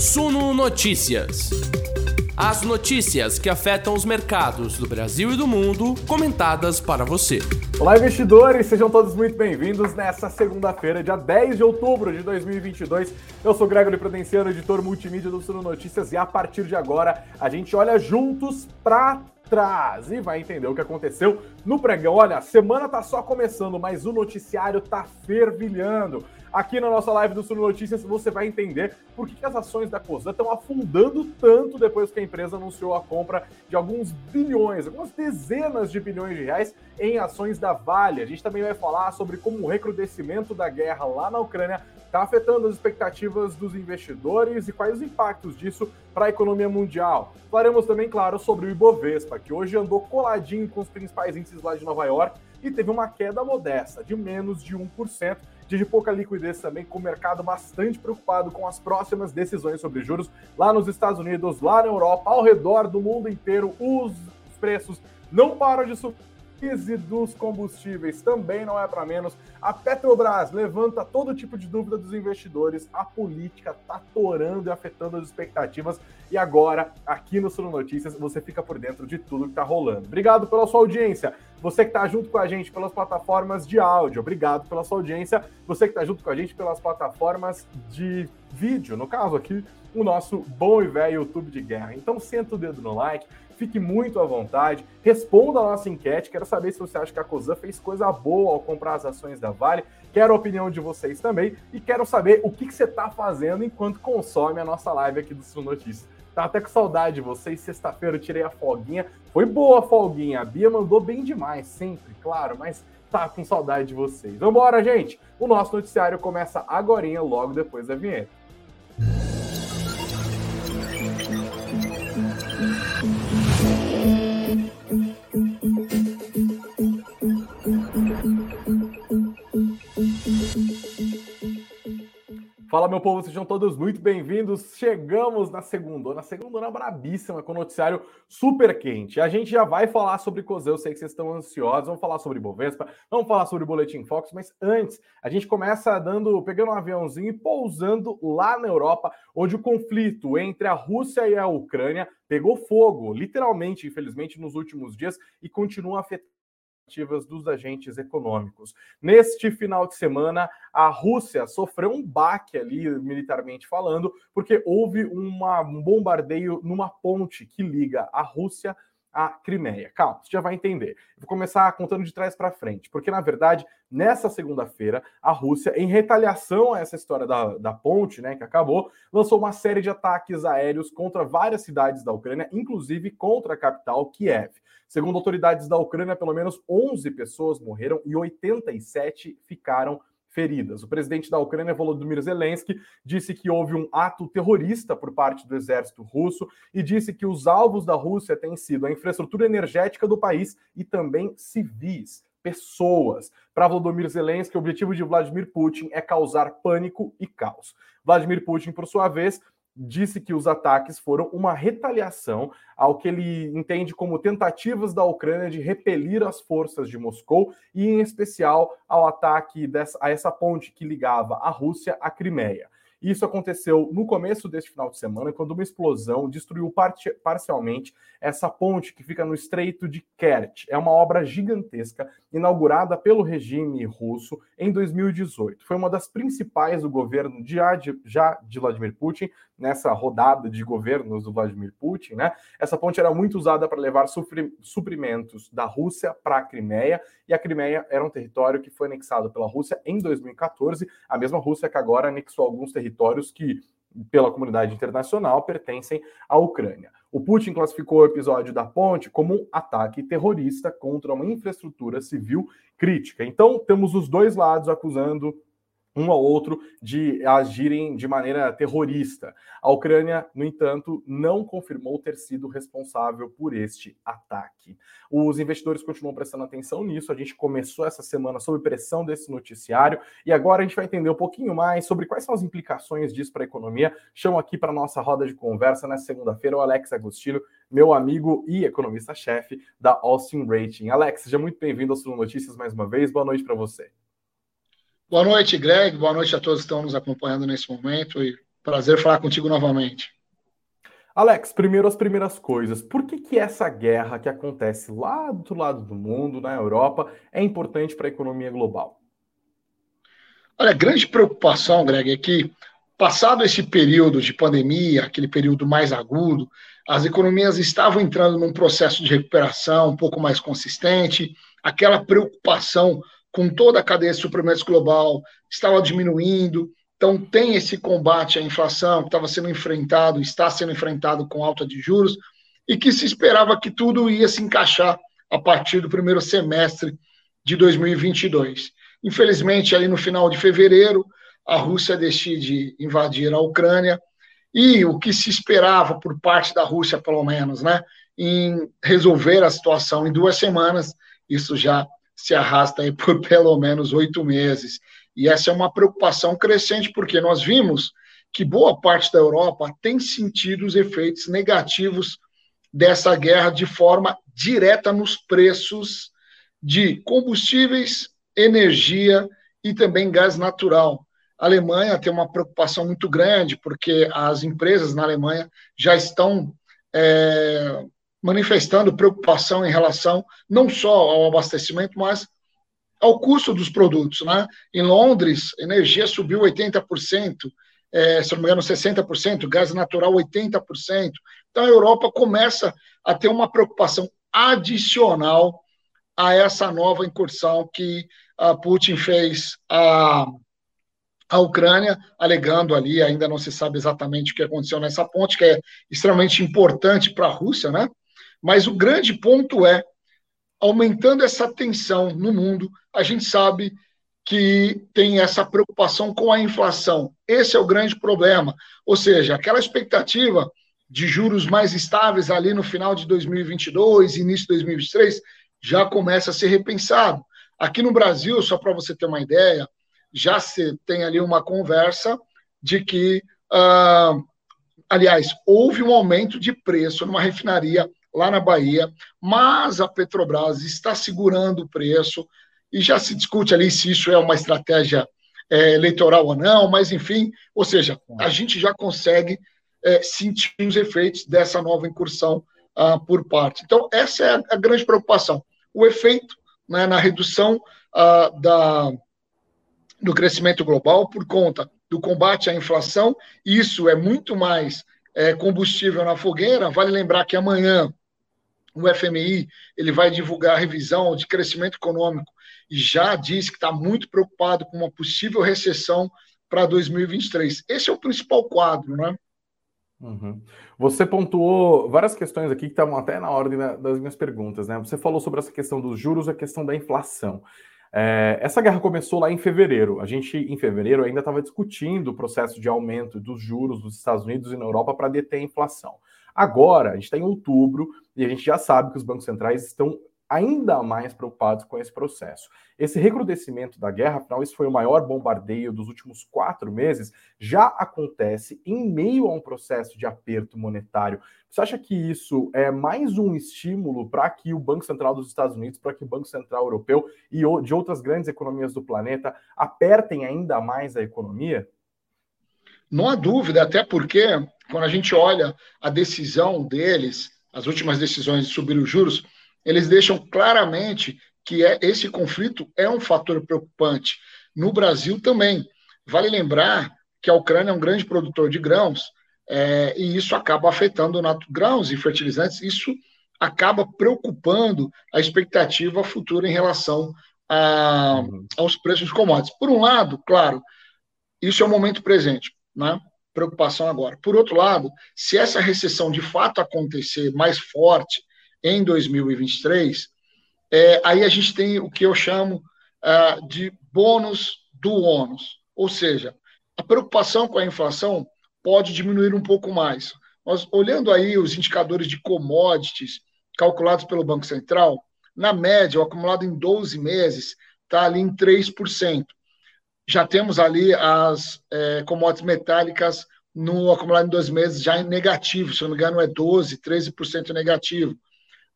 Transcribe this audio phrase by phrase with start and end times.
[0.00, 1.50] Suno Notícias.
[2.34, 7.38] As notícias que afetam os mercados do Brasil e do mundo, comentadas para você.
[7.78, 13.12] Olá, investidores, sejam todos muito bem-vindos nessa segunda-feira, dia 10 de outubro de 2022.
[13.44, 17.50] Eu sou Gregory Prudenciano, editor multimídia do Suno Notícias, e a partir de agora a
[17.50, 19.20] gente olha juntos para
[19.50, 22.14] trás e vai entender o que aconteceu no pregão.
[22.14, 26.24] Olha, a semana tá só começando, mas o noticiário tá fervilhando.
[26.52, 30.00] Aqui na nossa live do Sul Notícias você vai entender por que, as ações da
[30.00, 35.12] Cosan estão afundando tanto depois que a empresa anunciou a compra de alguns bilhões, algumas
[35.12, 38.20] dezenas de bilhões de reais em ações da Vale.
[38.20, 42.22] A gente também vai falar sobre como o recrudescimento da guerra lá na Ucrânia está
[42.22, 47.32] afetando as expectativas dos investidores e quais os impactos disso para a economia mundial.
[47.48, 51.76] Falaremos também, claro, sobre o Ibovespa, que hoje andou coladinho com os principais índices lá
[51.76, 55.36] de Nova York e teve uma queda modesta de menos de 1%,
[55.76, 60.30] de pouca liquidez também, com o mercado bastante preocupado com as próximas decisões sobre juros
[60.56, 63.74] lá nos Estados Unidos, lá na Europa, ao redor do mundo inteiro.
[63.78, 64.12] Os
[64.60, 66.29] preços não param de subir
[66.60, 69.34] crise dos combustíveis também não é para menos.
[69.60, 72.88] A Petrobras levanta todo tipo de dúvida dos investidores.
[72.92, 75.98] A política está torando e afetando as expectativas.
[76.30, 80.06] E agora, aqui no Sul Notícias, você fica por dentro de tudo que está rolando.
[80.06, 81.34] Obrigado pela sua audiência.
[81.62, 85.44] Você que está junto com a gente pelas plataformas de áudio, obrigado pela sua audiência.
[85.66, 89.64] Você que está junto com a gente pelas plataformas de vídeo, no caso aqui,
[89.94, 91.94] o nosso bom e velho YouTube de guerra.
[91.94, 93.26] Então senta o dedo no like,
[93.60, 96.30] fique muito à vontade, responda a nossa enquete.
[96.30, 99.38] Quero saber se você acha que a Cosan fez coisa boa ao comprar as ações
[99.38, 99.84] da Vale.
[100.14, 103.62] Quero a opinião de vocês também e quero saber o que, que você está fazendo
[103.62, 106.08] enquanto consome a nossa live aqui do Sul Notícias.
[106.34, 107.60] Tá até com saudade de vocês.
[107.60, 109.04] Sexta-feira eu tirei a folguinha.
[109.30, 110.40] Foi boa a folguinha.
[110.40, 114.36] A Bia mandou bem demais, sempre, claro, mas tá com saudade de vocês.
[114.36, 115.20] Vambora, gente!
[115.38, 118.30] O nosso noticiário começa agora, logo depois da vinheta.
[132.70, 134.76] Fala, meu povo, sejam todos muito bem-vindos.
[134.76, 139.20] Chegamos na segunda, na segunda brabíssima, com o noticiário super quente.
[139.20, 142.20] A gente já vai falar sobre Cosel, eu sei que vocês estão ansiosos, vamos falar
[142.20, 146.74] sobre Bovespa, vamos falar sobre Boletim Fox, mas antes, a gente começa dando, pegando um
[146.74, 152.08] aviãozinho e pousando lá na Europa, onde o conflito entre a Rússia e a Ucrânia
[152.28, 156.39] pegou fogo, literalmente, infelizmente, nos últimos dias e continua afetando
[157.26, 158.74] dos agentes econômicos.
[159.00, 165.60] Neste final de semana, a Rússia sofreu um baque ali, militarmente falando, porque houve uma,
[165.60, 168.76] um bombardeio numa ponte que liga a Rússia
[169.12, 169.90] à Crimeia.
[169.94, 170.96] Calma, você já vai entender.
[171.18, 175.86] vou começar contando de trás para frente, porque na verdade, nessa segunda-feira, a Rússia, em
[175.86, 180.44] retaliação a essa história da, da ponte, né, que acabou, lançou uma série de ataques
[180.44, 184.52] aéreos contra várias cidades da Ucrânia, inclusive contra a capital Kiev.
[184.88, 190.00] Segundo autoridades da Ucrânia, pelo menos 11 pessoas morreram e 87 ficaram
[190.30, 190.82] feridas.
[190.82, 195.56] O presidente da Ucrânia, Volodymyr Zelensky, disse que houve um ato terrorista por parte do
[195.56, 200.16] exército russo e disse que os alvos da Rússia têm sido a infraestrutura energética do
[200.16, 203.30] país e também civis, pessoas.
[203.54, 207.74] Para Volodymyr Zelensky, o objetivo de Vladimir Putin é causar pânico e caos.
[208.04, 209.40] Vladimir Putin, por sua vez,
[209.82, 215.48] disse que os ataques foram uma retaliação ao que ele entende como tentativas da Ucrânia
[215.48, 220.70] de repelir as forças de Moscou e, em especial, ao ataque dessa, a essa ponte
[220.70, 222.68] que ligava a Rússia à Crimeia.
[223.00, 226.72] Isso aconteceu no começo deste final de semana, quando uma explosão destruiu
[227.22, 230.66] parcialmente essa ponte que fica no Estreito de Kerch.
[230.68, 235.64] É uma obra gigantesca, inaugurada pelo regime russo em 2018.
[235.64, 237.56] Foi uma das principais do governo de,
[238.04, 242.32] já de Vladimir Putin, nessa rodada de governos do Vladimir Putin, né?
[242.58, 247.38] Essa ponte era muito usada para levar suprimentos da Rússia para a Crimeia, e a
[247.38, 251.78] Crimeia era um território que foi anexado pela Rússia em 2014, a mesma Rússia que
[251.78, 253.60] agora anexou alguns territórios que
[254.10, 256.90] pela comunidade internacional pertencem à Ucrânia.
[257.12, 262.48] O Putin classificou o episódio da ponte como um ataque terrorista contra uma infraestrutura civil
[262.78, 263.24] crítica.
[263.24, 265.36] Então, temos os dois lados acusando
[266.00, 269.34] um ao outro de agirem de maneira terrorista.
[269.62, 274.78] A Ucrânia, no entanto, não confirmou ter sido responsável por este ataque.
[275.10, 277.12] Os investidores continuam prestando atenção nisso.
[277.12, 281.10] A gente começou essa semana sob pressão desse noticiário e agora a gente vai entender
[281.10, 283.94] um pouquinho mais sobre quais são as implicações disso para a economia.
[284.14, 288.64] Chamo aqui para nossa roda de conversa nessa segunda-feira o Alex Agostinho, meu amigo e
[288.64, 290.88] economista-chefe da Austin Rating.
[290.88, 293.10] Alex, seja muito bem-vindo ao Sul Notícias mais uma vez.
[293.10, 293.90] Boa noite para você.
[295.10, 295.96] Boa noite, Greg.
[295.96, 298.22] Boa noite a todos que estão nos acompanhando nesse momento.
[298.22, 300.08] E Prazer falar contigo novamente.
[301.12, 302.80] Alex, primeiro as primeiras coisas.
[302.80, 307.12] Por que, que essa guerra que acontece lá do outro lado do mundo, na Europa,
[307.32, 309.00] é importante para a economia global?
[310.56, 312.52] Olha, a grande preocupação, Greg, é que,
[312.96, 316.48] passado esse período de pandemia, aquele período mais agudo,
[316.88, 321.34] as economias estavam entrando num processo de recuperação um pouco mais consistente,
[321.64, 328.38] aquela preocupação com toda a cadeia de suprimentos global estava diminuindo, então, tem esse combate
[328.38, 332.14] à inflação que estava sendo enfrentado, está sendo enfrentado com alta de juros,
[332.68, 334.98] e que se esperava que tudo ia se encaixar
[335.30, 336.98] a partir do primeiro semestre
[337.42, 338.70] de 2022.
[339.02, 341.06] Infelizmente, ali no final de fevereiro,
[341.48, 343.98] a Rússia decide invadir a Ucrânia,
[344.52, 347.80] e o que se esperava por parte da Rússia, pelo menos, né,
[348.18, 350.92] em resolver a situação em duas semanas,
[351.26, 351.86] isso já
[352.20, 354.80] se arrasta aí por pelo menos oito meses.
[355.16, 357.92] E essa é uma preocupação crescente, porque nós vimos
[358.32, 362.18] que boa parte da Europa tem sentido os efeitos negativos
[362.72, 366.10] dessa guerra de forma direta nos preços
[366.62, 369.28] de combustíveis, energia
[369.64, 371.06] e também gás natural.
[371.38, 376.54] A Alemanha tem uma preocupação muito grande, porque as empresas na Alemanha já estão
[376.94, 377.84] é,
[378.22, 382.26] manifestando preocupação em relação não só ao abastecimento, mas
[383.00, 384.20] ao custo dos produtos.
[384.20, 384.46] Né?
[384.74, 387.36] Em Londres, energia subiu 80%,
[387.92, 391.12] é, se não me engano, 60%, gás natural 80%.
[391.50, 392.72] Então a Europa começa
[393.04, 395.60] a ter uma preocupação adicional
[396.16, 398.06] a essa nova incursão que
[398.36, 400.26] a Putin fez a,
[401.28, 405.44] a Ucrânia, alegando ali, ainda não se sabe exatamente o que aconteceu nessa ponte, que
[405.44, 407.88] é extremamente importante para a Rússia, né?
[408.42, 409.82] Mas o grande ponto é
[410.60, 413.72] aumentando essa tensão no mundo, a gente sabe
[414.24, 417.14] que tem essa preocupação com a inflação.
[417.26, 418.54] Esse é o grande problema.
[418.84, 420.50] Ou seja, aquela expectativa
[420.88, 425.20] de juros mais estáveis ali no final de 2022, início de 2023,
[425.62, 427.24] já começa a ser repensado.
[427.58, 429.68] Aqui no Brasil, só para você ter uma ideia,
[430.12, 432.18] já se tem ali uma conversa
[432.62, 433.22] de que,
[433.52, 434.22] uh,
[434.88, 440.94] aliás, houve um aumento de preço numa refinaria lá na Bahia, mas a Petrobras está
[440.94, 442.26] segurando o preço
[442.72, 445.06] e já se discute ali se isso é uma estratégia
[445.50, 449.38] é, eleitoral ou não, mas enfim, ou seja, a gente já consegue
[449.84, 452.44] é, sentir os efeitos dessa nova incursão
[452.76, 453.62] ah, por parte.
[453.64, 455.44] Então, essa é a, a grande preocupação.
[455.74, 456.36] O efeito
[456.68, 457.60] né, na redução
[457.92, 458.92] ah, da,
[460.00, 464.84] do crescimento global por conta do combate à inflação, isso é muito mais
[465.14, 466.70] é, combustível na fogueira.
[466.70, 467.92] Vale lembrar que amanhã
[468.74, 472.32] o FMI ele vai divulgar a revisão de crescimento econômico
[472.70, 476.10] e já diz que está muito preocupado com uma possível recessão
[476.48, 477.64] para 2023.
[477.68, 479.16] Esse é o principal quadro, né?
[480.00, 480.40] Uhum.
[480.78, 484.78] Você pontuou várias questões aqui que estavam até na ordem das minhas perguntas, né?
[484.78, 487.42] Você falou sobre essa questão dos juros a questão da inflação.
[487.92, 490.00] É, essa guerra começou lá em fevereiro.
[490.00, 494.24] A gente, em fevereiro, ainda estava discutindo o processo de aumento dos juros dos Estados
[494.24, 495.96] Unidos e na Europa para deter a inflação.
[496.40, 499.62] Agora, a gente está em outubro e a gente já sabe que os bancos centrais
[499.62, 502.48] estão ainda mais preocupados com esse processo.
[502.78, 507.66] Esse recrudescimento da guerra, afinal, isso foi o maior bombardeio dos últimos quatro meses, já
[507.66, 511.20] acontece em meio a um processo de aperto monetário.
[511.50, 515.54] Você acha que isso é mais um estímulo para que o Banco Central dos Estados
[515.54, 520.24] Unidos, para que o Banco Central Europeu e de outras grandes economias do planeta apertem
[520.24, 521.68] ainda mais a economia?
[522.90, 524.24] Não há dúvida, até porque
[524.70, 529.22] quando a gente olha a decisão deles, as últimas decisões de subir os juros,
[529.64, 534.18] eles deixam claramente que é, esse conflito é um fator preocupante.
[534.54, 535.66] No Brasil também.
[536.06, 539.02] Vale lembrar que a Ucrânia é um grande produtor de grãos
[539.48, 542.62] é, e isso acaba afetando grãos e fertilizantes.
[542.62, 542.94] Isso
[543.38, 547.12] acaba preocupando a expectativa futura em relação
[547.48, 548.46] a, uhum.
[548.56, 549.56] aos preços de commodities.
[549.58, 550.62] Por um lado, claro,
[551.42, 553.00] isso é o momento presente, né?
[553.32, 554.18] Preocupação agora.
[554.20, 558.22] Por outro lado, se essa recessão de fato acontecer mais forte
[558.62, 560.08] em 2023,
[560.72, 562.62] é, aí a gente tem o que eu chamo
[563.04, 565.58] uh, de bônus do ônus.
[565.74, 566.34] Ou seja,
[566.76, 568.26] a preocupação com a inflação
[568.62, 570.12] pode diminuir um pouco mais.
[570.72, 573.20] Olhando aí os indicadores de commodities
[573.56, 575.02] calculados pelo Banco Central,
[575.36, 579.24] na média, o acumulado em 12 meses está ali em 3%.
[580.10, 585.72] Já temos ali as é, commodities metálicas no acumulado em dois meses já em negativo,
[585.72, 588.18] se não me engano é 12%, 13% negativo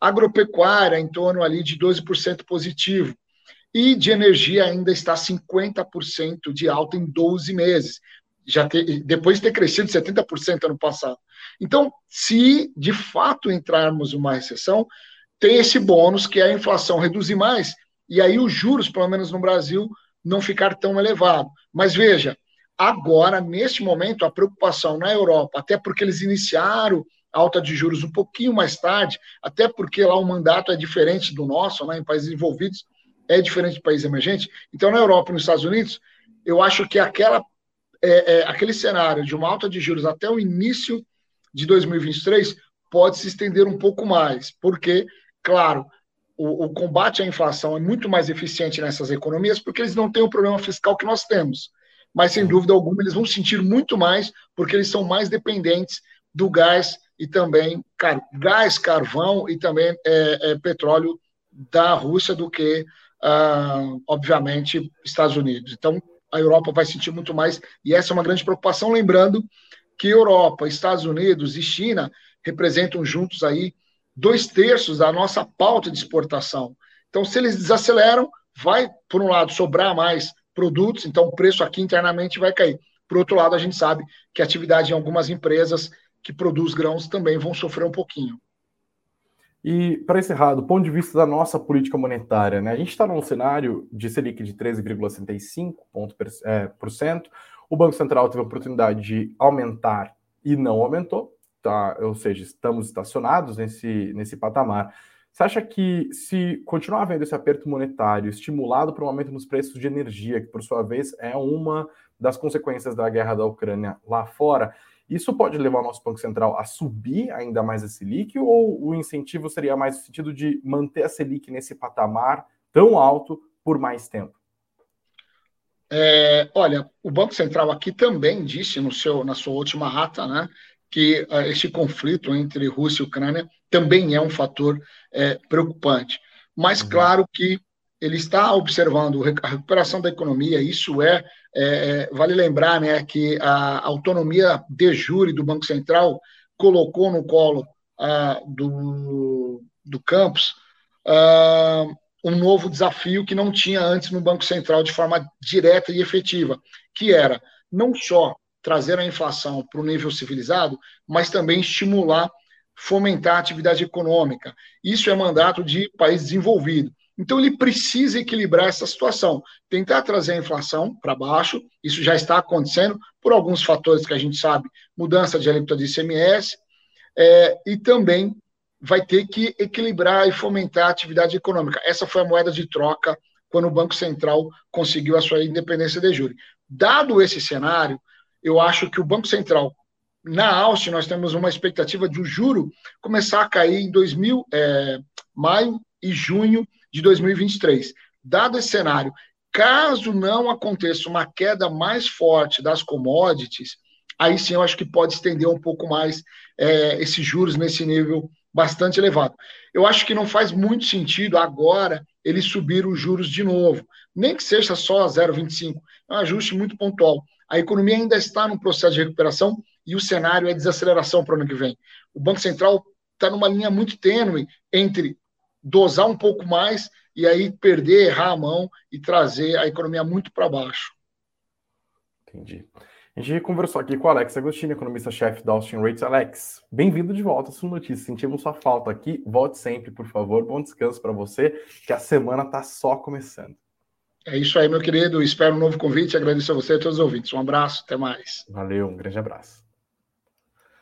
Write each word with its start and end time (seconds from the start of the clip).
agropecuária 0.01 0.99
em 0.99 1.09
torno 1.09 1.43
ali 1.43 1.63
de 1.63 1.77
12% 1.77 2.45
positivo, 2.45 3.17
e 3.73 3.97
de 3.97 4.13
energia 4.13 4.65
ainda 4.65 4.93
está 4.93 5.15
50% 5.15 6.53
de 6.53 6.69
alta 6.69 6.97
em 6.97 7.05
12 7.05 7.53
meses. 7.53 8.01
já 8.47 8.69
depois 9.05 9.39
de 9.39 9.45
ter 9.45 9.53
crescido 9.53 9.89
70% 9.89 10.65
ano 10.67 10.79
passado. 10.79 11.17
Então, 11.61 11.91
se 12.07 12.71
de 12.77 12.93
fato 12.93 13.51
entrarmos 13.51 14.13
numa 14.13 14.35
recessão, 14.35 14.87
tem 15.41 15.57
esse 15.57 15.81
bônus 15.81 16.29
que 16.29 16.39
é 16.41 16.45
a 16.45 16.53
inflação 16.53 17.01
reduzir 17.01 17.35
mais, 17.35 17.75
e 18.09 18.21
aí 18.21 18.39
os 18.39 18.53
juros, 18.53 18.89
pelo 18.89 19.09
menos 19.09 19.33
no 19.33 19.41
Brasil, 19.41 19.89
não 20.25 20.41
ficar 20.41 20.75
tão 20.75 20.99
elevado. 20.99 21.49
Mas 21.73 21.95
veja, 21.95 22.37
agora, 22.79 23.41
neste 23.41 23.83
momento, 23.83 24.25
a 24.25 24.31
preocupação 24.31 24.99
na 24.99 25.13
Europa, 25.13 25.59
até 25.59 25.77
porque 25.77 26.03
eles 26.03 26.23
iniciaram 26.23 27.05
a 27.33 27.39
alta 27.39 27.61
de 27.61 27.75
juros 27.75 28.03
um 28.03 28.11
pouquinho 28.11 28.53
mais 28.53 28.77
tarde, 28.77 29.19
até 29.43 29.69
porque 29.69 30.05
lá 30.05 30.17
o 30.17 30.25
mandato 30.25 30.73
é 30.73 30.77
diferente 30.77 31.35
do 31.35 31.45
nosso, 31.45 31.87
né, 31.87 31.99
em 31.99 32.05
países 32.05 32.33
envolvidos, 32.33 32.87
é 33.29 33.41
diferente 33.41 33.75
de 33.75 33.83
países 33.83 34.05
emergentes. 34.05 34.49
Então, 34.73 34.91
na 34.91 34.99
Europa 34.99 35.31
e 35.31 35.33
nos 35.35 35.43
Estados 35.43 35.65
Unidos, 35.65 36.01
eu 36.45 36.63
acho 36.63 36.89
que 36.89 36.99
aquela, 36.99 37.43
é, 38.03 38.39
é, 38.39 38.47
aquele 38.47 38.73
cenário 38.73 39.25
de 39.25 39.35
uma 39.35 39.49
alta 39.49 39.69
de 39.69 39.81
juros 39.81 40.05
até 40.05 40.31
o 40.31 40.39
início 40.39 41.05
de 41.53 41.67
2023 41.67 42.57
pode 42.91 43.19
se 43.19 43.29
estender 43.29 43.67
um 43.67 43.79
pouco 43.79 44.07
mais, 44.07 44.53
porque, 44.61 45.07
claro, 45.43 45.85
o, 46.37 46.65
o, 46.65 46.71
combate 46.73 47.23
à 47.23 47.27
inflação 47.27 47.77
é 47.77 47.81
muito 47.81 48.09
mais 48.09 48.29
eficiente 48.29 48.81
nessas 48.81 49.11
economias 49.11 49.59
porque 49.59 49.83
eles 49.83 49.95
não 49.95 50.11
têm 50.11 50.23
o 50.23 50.31
problema 50.31 50.59
fiscal 50.59 50.97
que 50.97 51.07
nós 51.07 51.25
temos. 51.25 51.71
Mas, 52.13 52.33
sem 52.33 52.47
dúvida 52.47 52.73
alguma, 52.73 53.03
eles 53.03 53.15
vão 53.15 53.27
sentir 53.27 53.61
muito 53.61 53.99
mais 53.99 54.33
porque 54.55 54.77
eles 54.77 54.89
são 54.89 55.05
mais 55.05 55.29
dependentes 55.29 56.01
do 56.35 56.49
gás 56.49 56.99
e 57.19 57.27
também 57.27 57.85
car 57.97 58.21
gás, 58.35 58.79
carvão 58.79 59.49
e 59.49 59.59
também 59.59 59.97
é, 60.07 60.53
é, 60.53 60.59
petróleo 60.59 61.19
da 61.51 61.95
Rússia 61.95 62.35
do 62.35 62.51
que, 62.51 62.85
ah, 63.23 63.97
obviamente, 64.09 64.91
Estados 65.05 65.37
Unidos. 65.37 65.73
Então, 65.73 66.03
a 66.33 66.41
Europa 66.41 66.73
vai 66.73 66.85
sentir 66.85 67.13
muito 67.13 67.33
mais 67.33 67.61
e 67.85 67.95
essa 67.95 68.13
é 68.13 68.15
uma 68.15 68.23
grande 68.23 68.45
preocupação, 68.45 68.93
lembrando 68.93 69.45
que 69.99 70.09
Europa, 70.09 70.67
Estados 70.67 71.05
Unidos 71.05 71.57
e 71.57 71.63
China 71.63 72.11
representam 72.45 73.05
juntos 73.05 73.45
aí 73.45 73.73
dois 74.17 74.47
terços 74.47 74.99
da 74.99 75.13
nossa 75.13 75.45
pauta 75.45 75.91
de 75.91 75.99
exportação. 75.99 76.77
Então, 77.09 77.25
se 77.25 77.37
eles 77.39 77.57
desaceleram, 77.57 78.31
vai, 78.63 78.89
por 79.09 79.23
um 79.23 79.29
lado, 79.29 79.51
sobrar 79.53 79.95
mais 79.95 80.33
produtos, 80.55 81.07
então 81.07 81.25
o 81.25 81.35
preço 81.35 81.65
aqui 81.65 81.81
internamente 81.81 82.39
vai 82.39 82.53
cair. 82.53 82.79
Por 83.09 83.17
outro 83.19 83.35
lado, 83.37 83.55
a 83.55 83.59
gente 83.59 83.77
sabe 83.77 84.05
que 84.33 84.41
a 84.41 84.45
atividade 84.45 84.93
em 84.93 84.95
algumas 84.95 85.29
empresas 85.29 85.91
que 86.23 86.33
produz 86.33 86.75
grãos 86.75 87.09
também 87.09 87.37
vão 87.39 87.53
sofrer 87.53 87.85
um 87.85 87.91
pouquinho. 87.91 88.39
E, 89.63 89.99
para 90.07 90.19
encerrar, 90.19 90.55
do 90.55 90.63
ponto 90.63 90.85
de 90.85 90.91
vista 90.91 91.19
da 91.19 91.27
nossa 91.27 91.59
política 91.59 91.97
monetária, 91.97 92.61
né, 92.61 92.73
a 92.73 92.77
gente 92.77 92.91
está 92.91 93.07
num 93.07 93.23
cenário 93.23 93.89
de 93.91 94.11
Selic 94.11 94.43
de 94.43 94.53
13,65%. 94.55 97.23
O 97.71 97.77
Banco 97.77 97.95
Central 97.95 98.29
teve 98.29 98.43
a 98.43 98.47
oportunidade 98.47 99.01
de 99.01 99.35
aumentar 99.39 100.15
e 100.45 100.55
não 100.55 100.83
aumentou 100.83 101.34
tá, 101.65 101.97
ou 101.99 102.15
seja, 102.15 102.43
estamos 102.43 102.87
estacionados 102.87 103.57
nesse, 103.57 104.13
nesse 104.13 104.37
patamar. 104.37 104.95
Você 105.33 105.43
acha 105.43 105.63
que 105.63 106.13
se 106.13 106.63
continuar 106.67 107.03
havendo 107.03 107.25
esse 107.25 107.35
aperto 107.35 107.69
monetário 107.69 108.29
estimulado 108.29 108.93
por 108.93 109.03
um 109.03 109.09
aumento 109.09 109.33
nos 109.33 109.47
preços 109.47 109.81
de 109.81 109.87
energia, 109.87 110.41
que 110.41 110.47
por 110.47 110.63
sua 110.63 110.83
vez 110.83 111.17
é 111.19 111.35
uma 111.35 111.89
das 112.21 112.37
consequências 112.37 112.95
da 112.95 113.09
guerra 113.09 113.35
da 113.35 113.47
Ucrânia 113.47 113.97
lá 114.07 114.27
fora, 114.27 114.75
isso 115.09 115.35
pode 115.35 115.59
levar 115.59 115.81
o 115.81 115.83
nosso 115.83 116.05
Banco 116.05 116.19
Central 116.19 116.57
a 116.59 116.65
subir 116.65 117.31
ainda 117.33 117.63
mais 117.63 117.83
a 117.83 117.89
Selic 117.89 118.39
ou 118.39 118.87
o 118.87 118.95
incentivo 118.95 119.49
seria 119.49 119.77
mais 119.77 119.97
no 119.97 120.03
sentido 120.03 120.33
de 120.33 120.61
manter 120.63 121.03
a 121.03 121.09
Selic 121.09 121.51
nesse 121.51 121.75
patamar 121.75 122.47
tão 122.73 122.99
alto 122.99 123.41
por 123.65 123.79
mais 123.79 124.09
tempo? 124.09 124.39
É, 125.91 126.51
olha, 126.55 126.89
o 127.03 127.11
Banco 127.11 127.35
Central 127.35 127.71
aqui 127.71 127.93
também 127.93 128.45
disse 128.45 128.81
no 128.81 128.91
seu, 128.91 129.23
na 129.23 129.35
sua 129.35 129.53
última 129.53 130.03
ata, 130.03 130.27
né, 130.27 130.49
que 130.91 131.27
uh, 131.31 131.41
este 131.47 131.69
conflito 131.69 132.35
entre 132.35 132.67
Rússia 132.69 133.03
e 133.03 133.07
Ucrânia 133.07 133.49
também 133.71 134.15
é 134.15 134.21
um 134.21 134.31
fator 134.31 134.81
é, 135.13 135.39
preocupante. 135.49 136.19
Mas, 136.57 136.81
uhum. 136.81 136.89
claro 136.89 137.29
que 137.33 137.59
ele 138.01 138.17
está 138.17 138.53
observando 138.55 139.23
a 139.43 139.49
recuperação 139.49 140.01
da 140.01 140.11
economia, 140.11 140.61
isso 140.61 141.01
é, 141.03 141.25
é, 141.55 142.09
vale 142.13 142.35
lembrar 142.35 142.81
né, 142.81 143.03
que 143.05 143.39
a 143.41 143.81
autonomia 143.85 144.63
de 144.69 144.93
jure 144.93 145.33
do 145.33 145.43
Banco 145.43 145.65
Central 145.65 146.21
colocou 146.57 147.11
no 147.11 147.25
colo 147.25 147.67
uh, 147.99 148.55
do, 148.55 149.63
do 149.85 150.01
campus 150.01 150.55
uh, 151.07 151.95
um 152.25 152.37
novo 152.37 152.71
desafio 152.71 153.25
que 153.25 153.35
não 153.35 153.53
tinha 153.53 153.81
antes 153.81 154.11
no 154.11 154.21
Banco 154.21 154.45
Central 154.45 154.83
de 154.83 154.93
forma 154.93 155.27
direta 155.41 155.93
e 155.93 156.01
efetiva, 156.01 156.59
que 156.95 157.13
era 157.13 157.41
não 157.71 157.95
só 157.95 158.35
trazer 158.65 158.99
a 158.99 159.05
inflação 159.05 159.65
para 159.71 159.81
o 159.81 159.85
nível 159.85 160.11
civilizado, 160.11 160.79
mas 161.07 161.29
também 161.29 161.61
estimular, 161.61 162.31
fomentar 162.75 163.37
a 163.37 163.39
atividade 163.39 163.85
econômica. 163.85 164.55
Isso 164.83 165.11
é 165.11 165.15
mandato 165.15 165.63
de 165.63 165.91
país 165.99 166.23
desenvolvido. 166.23 166.91
Então, 167.17 167.39
ele 167.39 167.57
precisa 167.57 168.19
equilibrar 168.19 168.67
essa 168.67 168.87
situação, 168.87 169.41
tentar 169.69 170.03
trazer 170.03 170.33
a 170.33 170.39
inflação 170.39 170.97
para 171.01 171.15
baixo. 171.15 171.63
Isso 171.83 172.03
já 172.03 172.15
está 172.15 172.39
acontecendo 172.39 172.99
por 173.21 173.33
alguns 173.33 173.63
fatores 173.63 174.05
que 174.05 174.15
a 174.15 174.19
gente 174.19 174.37
sabe: 174.37 174.69
mudança 174.97 175.39
de 175.39 175.49
alíquota 175.49 175.77
de 175.77 175.85
ICMS, 175.85 176.57
é, 177.17 177.57
e 177.67 177.77
também 177.77 178.35
vai 178.81 179.05
ter 179.05 179.27
que 179.27 179.55
equilibrar 179.59 180.27
e 180.27 180.33
fomentar 180.33 180.89
a 180.89 180.91
atividade 180.91 181.37
econômica. 181.37 181.81
Essa 181.85 182.07
foi 182.07 182.23
a 182.23 182.25
moeda 182.25 182.51
de 182.51 182.69
troca 182.69 183.17
quando 183.49 183.69
o 183.69 183.71
Banco 183.71 183.95
Central 183.95 184.49
conseguiu 184.71 185.17
a 185.17 185.23
sua 185.23 185.45
independência 185.45 186.01
de 186.01 186.13
júri. 186.13 186.35
Dado 186.69 187.23
esse 187.23 187.41
cenário, 187.41 188.01
eu 188.45 188.61
acho 188.61 188.91
que 188.91 189.01
o 189.01 189.05
Banco 189.05 189.27
Central, 189.27 189.75
na 190.23 190.55
Áustria, 190.55 190.93
nós 190.93 191.07
temos 191.07 191.33
uma 191.33 191.49
expectativa 191.49 192.09
de 192.09 192.21
o 192.21 192.25
juro 192.25 192.71
começar 193.01 193.41
a 193.41 193.49
cair 193.49 193.81
em 193.81 193.91
2000, 193.91 194.45
é, 194.53 194.99
maio 195.35 195.81
e 196.03 196.13
junho 196.13 196.67
de 196.93 197.01
2023. 197.01 197.93
Dado 198.23 198.59
esse 198.59 198.69
cenário, 198.69 199.13
caso 199.51 200.13
não 200.13 200.51
aconteça 200.51 201.09
uma 201.09 201.27
queda 201.27 201.71
mais 201.71 202.07
forte 202.07 202.63
das 202.63 202.83
commodities, 202.83 203.77
aí 204.19 204.39
sim 204.39 204.55
eu 204.55 204.63
acho 204.63 204.77
que 204.77 204.85
pode 204.85 205.15
estender 205.15 205.49
um 205.49 205.61
pouco 205.61 205.89
mais 205.89 206.23
é, 206.59 207.01
esses 207.01 207.25
juros 207.25 207.57
nesse 207.57 207.85
nível 207.87 208.31
bastante 208.53 209.01
elevado. 209.01 209.35
Eu 209.73 209.87
acho 209.87 210.07
que 210.07 210.15
não 210.15 210.27
faz 210.27 210.53
muito 210.53 210.85
sentido 210.85 211.37
agora 211.37 212.07
ele 212.25 212.41
subir 212.41 212.87
os 212.87 212.99
juros 212.99 213.29
de 213.29 213.43
novo, 213.43 213.87
nem 214.15 214.37
que 214.37 214.45
seja 214.45 214.77
só 214.77 215.07
0,25, 215.07 215.75
é 216.11 216.15
um 216.15 216.17
ajuste 216.19 216.55
muito 216.55 216.77
pontual. 216.77 217.25
A 217.49 217.59
economia 217.59 217.97
ainda 217.97 218.17
está 218.17 218.49
num 218.49 218.59
processo 218.59 218.95
de 218.95 219.03
recuperação 219.03 219.63
e 219.87 219.95
o 219.95 220.01
cenário 220.01 220.49
é 220.49 220.55
desaceleração 220.55 221.25
para 221.25 221.35
o 221.35 221.39
ano 221.39 221.47
que 221.47 221.55
vem. 221.55 221.79
O 222.13 222.21
Banco 222.21 222.41
Central 222.41 222.85
está 223.13 223.31
numa 223.31 223.49
linha 223.49 223.71
muito 223.71 223.99
tênue 223.99 224.47
entre 224.73 225.19
dosar 225.63 226.07
um 226.07 226.17
pouco 226.17 226.47
mais 226.47 226.91
e 227.17 227.27
aí 227.27 227.53
perder, 227.53 228.09
errar 228.09 228.33
a 228.33 228.37
mão 228.37 228.69
e 228.91 228.99
trazer 228.99 229.57
a 229.57 229.67
economia 229.67 230.03
muito 230.03 230.33
para 230.33 230.49
baixo. 230.49 230.93
Entendi. 232.29 232.67
A 233.17 233.21
gente 233.21 233.41
conversou 233.43 233.81
aqui 233.81 233.97
com 233.97 234.09
o 234.09 234.11
Alex 234.11 234.37
Agostini, 234.37 234.73
economista-chefe 234.73 235.45
da 235.45 235.53
Austin 235.53 235.77
Rates. 235.77 236.03
Alex, 236.03 236.61
bem-vindo 236.71 237.15
de 237.15 237.23
volta 237.23 237.51
à 237.51 237.53
sua 237.53 237.71
notícia. 237.71 238.05
Sentimos 238.05 238.43
sua 238.43 238.53
falta 238.53 238.91
aqui. 238.91 239.23
Volte 239.25 239.57
sempre, 239.57 239.93
por 239.93 240.07
favor. 240.07 240.45
Bom 240.45 240.61
descanso 240.61 241.01
para 241.01 241.13
você, 241.13 241.51
que 241.87 241.93
a 241.93 241.99
semana 242.01 242.43
está 242.43 242.65
só 242.65 242.97
começando. 242.97 243.57
É 244.27 244.39
isso 244.39 244.59
aí, 244.59 244.69
meu 244.69 244.81
querido. 244.81 245.23
Espero 245.23 245.55
um 245.55 245.59
novo 245.59 245.79
convite. 245.79 246.17
Agradeço 246.17 246.51
a 246.51 246.55
você 246.55 246.75
e 246.75 246.77
a 246.77 246.79
todos 246.79 246.99
os 246.99 247.05
ouvintes. 247.05 247.33
Um 247.33 247.41
abraço, 247.41 247.83
até 247.85 247.97
mais. 247.97 248.45
Valeu, 248.49 248.89
um 248.89 248.97
grande 248.97 249.19
abraço. 249.19 249.63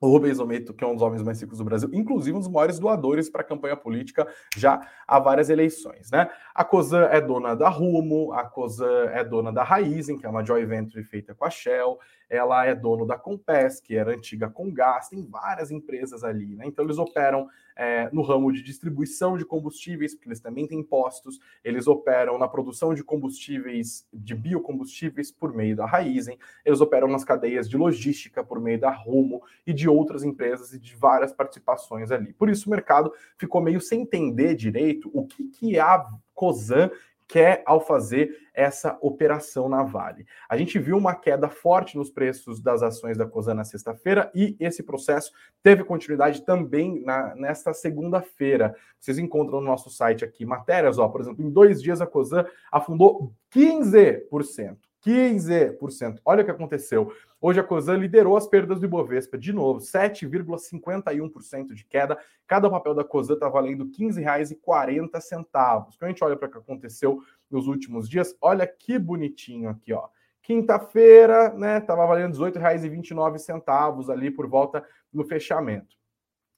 o 0.00 0.08
Rubens 0.08 0.38
Ometo, 0.38 0.72
que 0.72 0.84
é 0.84 0.86
um 0.86 0.94
dos 0.94 1.02
homens 1.02 1.22
mais 1.22 1.40
ricos 1.40 1.58
do 1.58 1.64
Brasil, 1.64 1.90
inclusive 1.92 2.36
um 2.36 2.40
dos 2.40 2.48
maiores 2.48 2.78
doadores 2.78 3.28
para 3.28 3.40
a 3.40 3.44
campanha 3.44 3.76
política 3.76 4.26
já 4.56 4.80
há 5.06 5.18
várias 5.18 5.50
eleições. 5.50 6.10
Né? 6.10 6.28
A 6.54 6.64
Cosan 6.64 7.04
é 7.06 7.20
dona 7.20 7.54
da 7.54 7.68
Rumo, 7.68 8.32
a 8.32 8.44
Cosan 8.44 9.06
é 9.10 9.24
dona 9.24 9.52
da 9.52 9.64
Raizen, 9.64 10.16
que 10.16 10.24
é 10.24 10.28
uma 10.28 10.44
joint 10.44 10.66
venture 10.66 11.02
feita 11.02 11.34
com 11.34 11.44
a 11.44 11.50
Shell, 11.50 11.98
ela 12.30 12.64
é 12.64 12.74
dono 12.74 13.04
da 13.06 13.18
Compass, 13.18 13.80
que 13.80 13.96
era 13.96 14.12
antiga 14.12 14.48
Comgás, 14.48 15.08
tem 15.08 15.24
várias 15.24 15.70
empresas 15.70 16.22
ali, 16.22 16.54
né? 16.54 16.64
Então 16.66 16.84
eles 16.84 16.98
operam 16.98 17.48
é, 17.78 18.10
no 18.12 18.22
ramo 18.22 18.52
de 18.52 18.60
distribuição 18.60 19.38
de 19.38 19.44
combustíveis, 19.44 20.12
porque 20.12 20.28
eles 20.28 20.40
também 20.40 20.66
têm 20.66 20.82
postos, 20.82 21.38
eles 21.62 21.86
operam 21.86 22.36
na 22.36 22.48
produção 22.48 22.92
de 22.92 23.04
combustíveis, 23.04 24.04
de 24.12 24.34
biocombustíveis 24.34 25.30
por 25.30 25.54
meio 25.54 25.76
da 25.76 25.86
Raizen, 25.86 26.36
eles 26.64 26.80
operam 26.80 27.06
nas 27.06 27.24
cadeias 27.24 27.70
de 27.70 27.76
logística 27.76 28.42
por 28.42 28.60
meio 28.60 28.80
da 28.80 28.90
Rumo 28.90 29.40
e 29.64 29.72
de 29.72 29.88
outras 29.88 30.24
empresas 30.24 30.72
e 30.72 30.78
de 30.78 30.96
várias 30.96 31.32
participações 31.32 32.10
ali. 32.10 32.32
Por 32.32 32.50
isso 32.50 32.66
o 32.66 32.70
mercado 32.70 33.12
ficou 33.36 33.60
meio 33.60 33.80
sem 33.80 34.02
entender 34.02 34.56
direito 34.56 35.08
o 35.14 35.24
que, 35.24 35.44
que 35.44 35.76
é 35.76 35.80
a 35.80 36.04
COSAN 36.34 36.90
quer 37.28 37.62
ao 37.66 37.80
fazer 37.80 38.34
essa 38.54 38.98
operação 39.02 39.68
na 39.68 39.82
Vale. 39.82 40.26
A 40.48 40.56
gente 40.56 40.78
viu 40.78 40.96
uma 40.96 41.14
queda 41.14 41.48
forte 41.48 41.96
nos 41.96 42.10
preços 42.10 42.60
das 42.60 42.82
ações 42.82 43.18
da 43.18 43.26
Cosan 43.26 43.54
na 43.54 43.64
sexta-feira 43.64 44.32
e 44.34 44.56
esse 44.58 44.82
processo 44.82 45.30
teve 45.62 45.84
continuidade 45.84 46.42
também 46.44 47.00
na, 47.04 47.34
nesta 47.36 47.72
segunda-feira. 47.74 48.74
Vocês 48.98 49.18
encontram 49.18 49.60
no 49.60 49.66
nosso 49.66 49.90
site 49.90 50.24
aqui 50.24 50.46
matérias, 50.46 50.98
ó, 50.98 51.06
por 51.08 51.20
exemplo, 51.20 51.44
em 51.44 51.50
dois 51.50 51.82
dias 51.82 52.00
a 52.00 52.06
Cosan 52.06 52.46
afundou 52.72 53.32
15%. 53.54 54.87
15%. 55.04 56.20
Olha 56.24 56.42
o 56.42 56.44
que 56.44 56.50
aconteceu. 56.50 57.12
Hoje 57.40 57.60
a 57.60 57.62
Cosan 57.62 57.98
liderou 57.98 58.36
as 58.36 58.46
perdas 58.46 58.80
do 58.80 58.86
Ibovespa, 58.86 59.38
de 59.38 59.52
novo, 59.52 59.80
7,51% 59.80 61.72
de 61.72 61.84
queda. 61.84 62.18
Cada 62.46 62.68
papel 62.68 62.94
da 62.94 63.04
Cosan 63.04 63.34
está 63.34 63.48
valendo 63.48 63.84
R$ 63.84 63.90
15,40. 63.90 64.56
Quando 64.60 66.02
a 66.02 66.08
gente 66.08 66.24
olha 66.24 66.36
para 66.36 66.48
o 66.48 66.50
que 66.50 66.58
aconteceu 66.58 67.22
nos 67.48 67.68
últimos 67.68 68.08
dias, 68.08 68.36
olha 68.40 68.66
que 68.66 68.98
bonitinho 68.98 69.68
aqui, 69.68 69.92
ó. 69.92 70.08
Quinta-feira, 70.42 71.52
né, 71.54 71.78
estava 71.78 72.06
valendo 72.06 72.42
R$ 72.42 72.50
18,29 72.52 74.10
ali 74.10 74.30
por 74.30 74.48
volta 74.48 74.84
no 75.12 75.24
fechamento. 75.24 75.96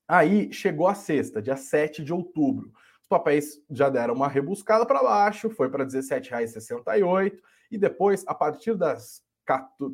Aí 0.06 0.52
chegou 0.52 0.86
a 0.86 0.94
sexta, 0.94 1.42
dia 1.42 1.56
7 1.56 2.02
de 2.02 2.12
outubro. 2.12 2.72
Os 3.02 3.08
papéis 3.08 3.62
já 3.68 3.88
deram 3.88 4.14
uma 4.14 4.28
rebuscada 4.28 4.86
para 4.86 5.02
baixo, 5.02 5.50
foi 5.50 5.68
para 5.68 5.84
R$ 5.84 5.90
17,68 5.90 7.38
e 7.70 7.78
depois, 7.78 8.24
a 8.26 8.34
partir 8.34 8.74
das, 8.74 9.22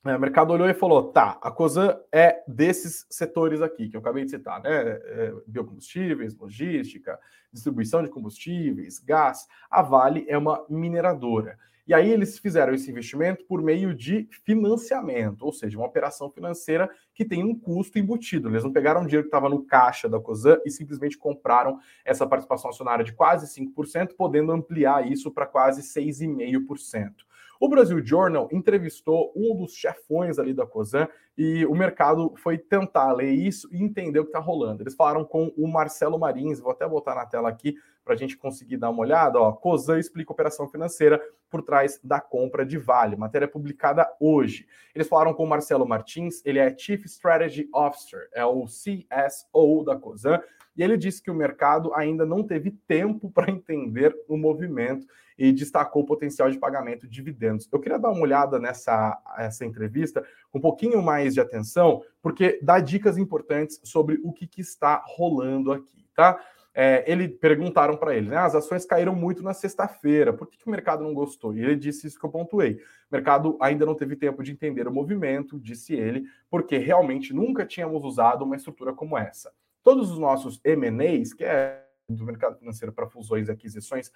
É, 0.05 0.15
o 0.15 0.19
mercado 0.19 0.53
olhou 0.53 0.69
e 0.69 0.73
falou: 0.73 1.11
tá, 1.11 1.37
a 1.41 1.51
Cosan 1.51 1.99
é 2.09 2.41
desses 2.47 3.05
setores 3.09 3.61
aqui 3.61 3.89
que 3.89 3.97
eu 3.97 3.99
acabei 3.99 4.23
de 4.23 4.31
citar, 4.31 4.61
né? 4.63 4.69
É, 4.71 5.33
biocombustíveis, 5.45 6.33
logística, 6.37 7.19
distribuição 7.51 8.03
de 8.03 8.09
combustíveis, 8.09 8.99
gás. 8.99 9.47
A 9.69 9.81
Vale 9.81 10.25
é 10.27 10.37
uma 10.37 10.65
mineradora. 10.69 11.57
E 11.89 11.93
aí 11.95 12.11
eles 12.11 12.37
fizeram 12.37 12.71
esse 12.71 12.91
investimento 12.91 13.43
por 13.45 13.63
meio 13.63 13.95
de 13.95 14.27
financiamento, 14.45 15.41
ou 15.43 15.51
seja, 15.51 15.75
uma 15.75 15.87
operação 15.87 16.29
financeira 16.29 16.87
que 17.15 17.25
tem 17.25 17.43
um 17.43 17.57
custo 17.57 17.97
embutido. 17.97 18.47
Eles 18.47 18.63
não 18.63 18.71
pegaram 18.71 19.01
o 19.01 19.05
dinheiro 19.05 19.23
que 19.23 19.35
estava 19.35 19.49
no 19.49 19.65
caixa 19.65 20.07
da 20.07 20.19
Cosan 20.19 20.59
e 20.63 20.69
simplesmente 20.69 21.17
compraram 21.17 21.79
essa 22.05 22.27
participação 22.27 22.69
acionária 22.69 23.03
de 23.03 23.11
quase 23.11 23.47
5%, 23.59 24.09
podendo 24.15 24.51
ampliar 24.51 25.11
isso 25.11 25.31
para 25.31 25.47
quase 25.47 25.81
6,5%. 25.81 27.11
O 27.59 27.67
Brasil 27.67 28.03
Journal 28.05 28.47
entrevistou 28.53 29.33
um 29.35 29.53
dos 29.53 29.73
chefões 29.73 30.39
ali 30.39 30.53
da 30.53 30.65
COSAN 30.65 31.09
e 31.37 31.65
o 31.65 31.75
mercado 31.75 32.33
foi 32.37 32.57
tentar 32.57 33.11
ler 33.11 33.33
isso 33.33 33.67
e 33.73 33.83
entender 33.83 34.19
o 34.19 34.23
que 34.23 34.29
está 34.29 34.39
rolando. 34.39 34.81
Eles 34.81 34.95
falaram 34.95 35.25
com 35.25 35.51
o 35.57 35.67
Marcelo 35.67 36.17
Marins, 36.17 36.61
vou 36.61 36.71
até 36.71 36.87
botar 36.87 37.15
na 37.15 37.25
tela 37.25 37.49
aqui 37.49 37.75
para 38.09 38.15
a 38.15 38.17
gente 38.17 38.35
conseguir 38.35 38.77
dar 38.77 38.89
uma 38.89 39.01
olhada. 39.01 39.39
Ó, 39.39 39.51
COSAN 39.51 39.99
explica 39.99 40.31
operação 40.31 40.67
financeira 40.67 41.21
por 41.47 41.61
trás 41.61 41.99
da 42.03 42.19
compra 42.19 42.65
de 42.65 42.75
Vale, 42.75 43.15
matéria 43.15 43.47
publicada 43.47 44.11
hoje. 44.19 44.65
Eles 44.95 45.07
falaram 45.07 45.31
com 45.31 45.43
o 45.43 45.47
Marcelo 45.47 45.87
Martins, 45.87 46.43
ele 46.43 46.57
é 46.57 46.75
Chief 46.75 47.05
Strategy 47.05 47.69
Officer, 47.71 48.27
é 48.33 48.43
o 48.43 48.65
CSO 48.65 49.83
da 49.85 49.95
COSAN, 49.95 50.41
e 50.75 50.81
ele 50.81 50.97
disse 50.97 51.21
que 51.21 51.29
o 51.29 51.35
mercado 51.35 51.93
ainda 51.93 52.25
não 52.25 52.41
teve 52.41 52.71
tempo 52.87 53.29
para 53.29 53.51
entender 53.51 54.15
o 54.27 54.35
movimento 54.35 55.05
e 55.37 55.51
destacou 55.51 56.01
o 56.01 56.05
potencial 56.05 56.49
de 56.49 56.57
pagamento 56.57 57.05
de 57.05 57.13
dividendos. 57.13 57.69
Eu 57.71 57.79
queria 57.79 57.99
dar 57.99 58.09
uma 58.09 58.21
olhada 58.21 58.57
nessa 58.57 59.21
essa 59.37 59.63
entrevista 59.65 60.25
com 60.49 60.57
um 60.57 60.61
pouquinho 60.61 60.99
mais 61.03 61.35
de 61.35 61.41
atenção, 61.41 62.01
porque 62.23 62.59
dá 62.63 62.79
dicas 62.79 63.19
importantes 63.19 63.79
sobre 63.83 64.19
o 64.23 64.33
que, 64.33 64.47
que 64.47 64.61
está 64.61 65.03
rolando 65.05 65.71
aqui, 65.71 66.07
tá? 66.15 66.43
É, 66.73 67.03
ele 67.11 67.27
perguntaram 67.27 67.97
para 67.97 68.15
ele, 68.15 68.29
né? 68.29 68.37
As 68.37 68.53
ações 68.55 68.85
caíram 68.85 69.15
muito 69.15 69.41
na 69.41 69.53
sexta-feira, 69.53 70.31
por 70.31 70.47
que, 70.47 70.57
que, 70.57 70.67
o 70.67 70.69
mercado 70.69 71.03
não 71.03 71.13
gostou? 71.13 71.53
E 71.53 71.61
ele 71.61 71.75
disse 71.75 72.07
isso 72.07 72.19
que 72.19 72.25
eu 72.25 72.29
pontuei. 72.29 72.75
O 72.75 72.79
mercado 73.11 73.57
ainda 73.59 73.85
não 73.85 73.95
teve 73.95 74.15
tempo 74.15 74.43
de 74.43 74.51
entender 74.51 74.87
o 74.87 74.93
movimento, 74.93 75.59
disse 75.59 75.93
ele, 75.93 76.25
porque 76.49 76.77
realmente 76.77 77.33
nunca 77.33 77.65
tínhamos 77.65 78.03
usado 78.03 78.45
uma 78.45 78.55
estrutura 78.55 78.93
como 78.93 79.17
essa. 79.17 79.51
Todos 79.83 80.11
os 80.11 80.19
nossos 80.19 80.61
M&As, 80.63 81.33
que 81.33 81.43
é 81.43 81.83
do 82.07 82.25
mercado 82.25 82.57
financeiro 82.57 82.93
para 82.93 83.07
fusões 83.07 83.47
e 83.47 83.51
aquisições, 83.51 84.11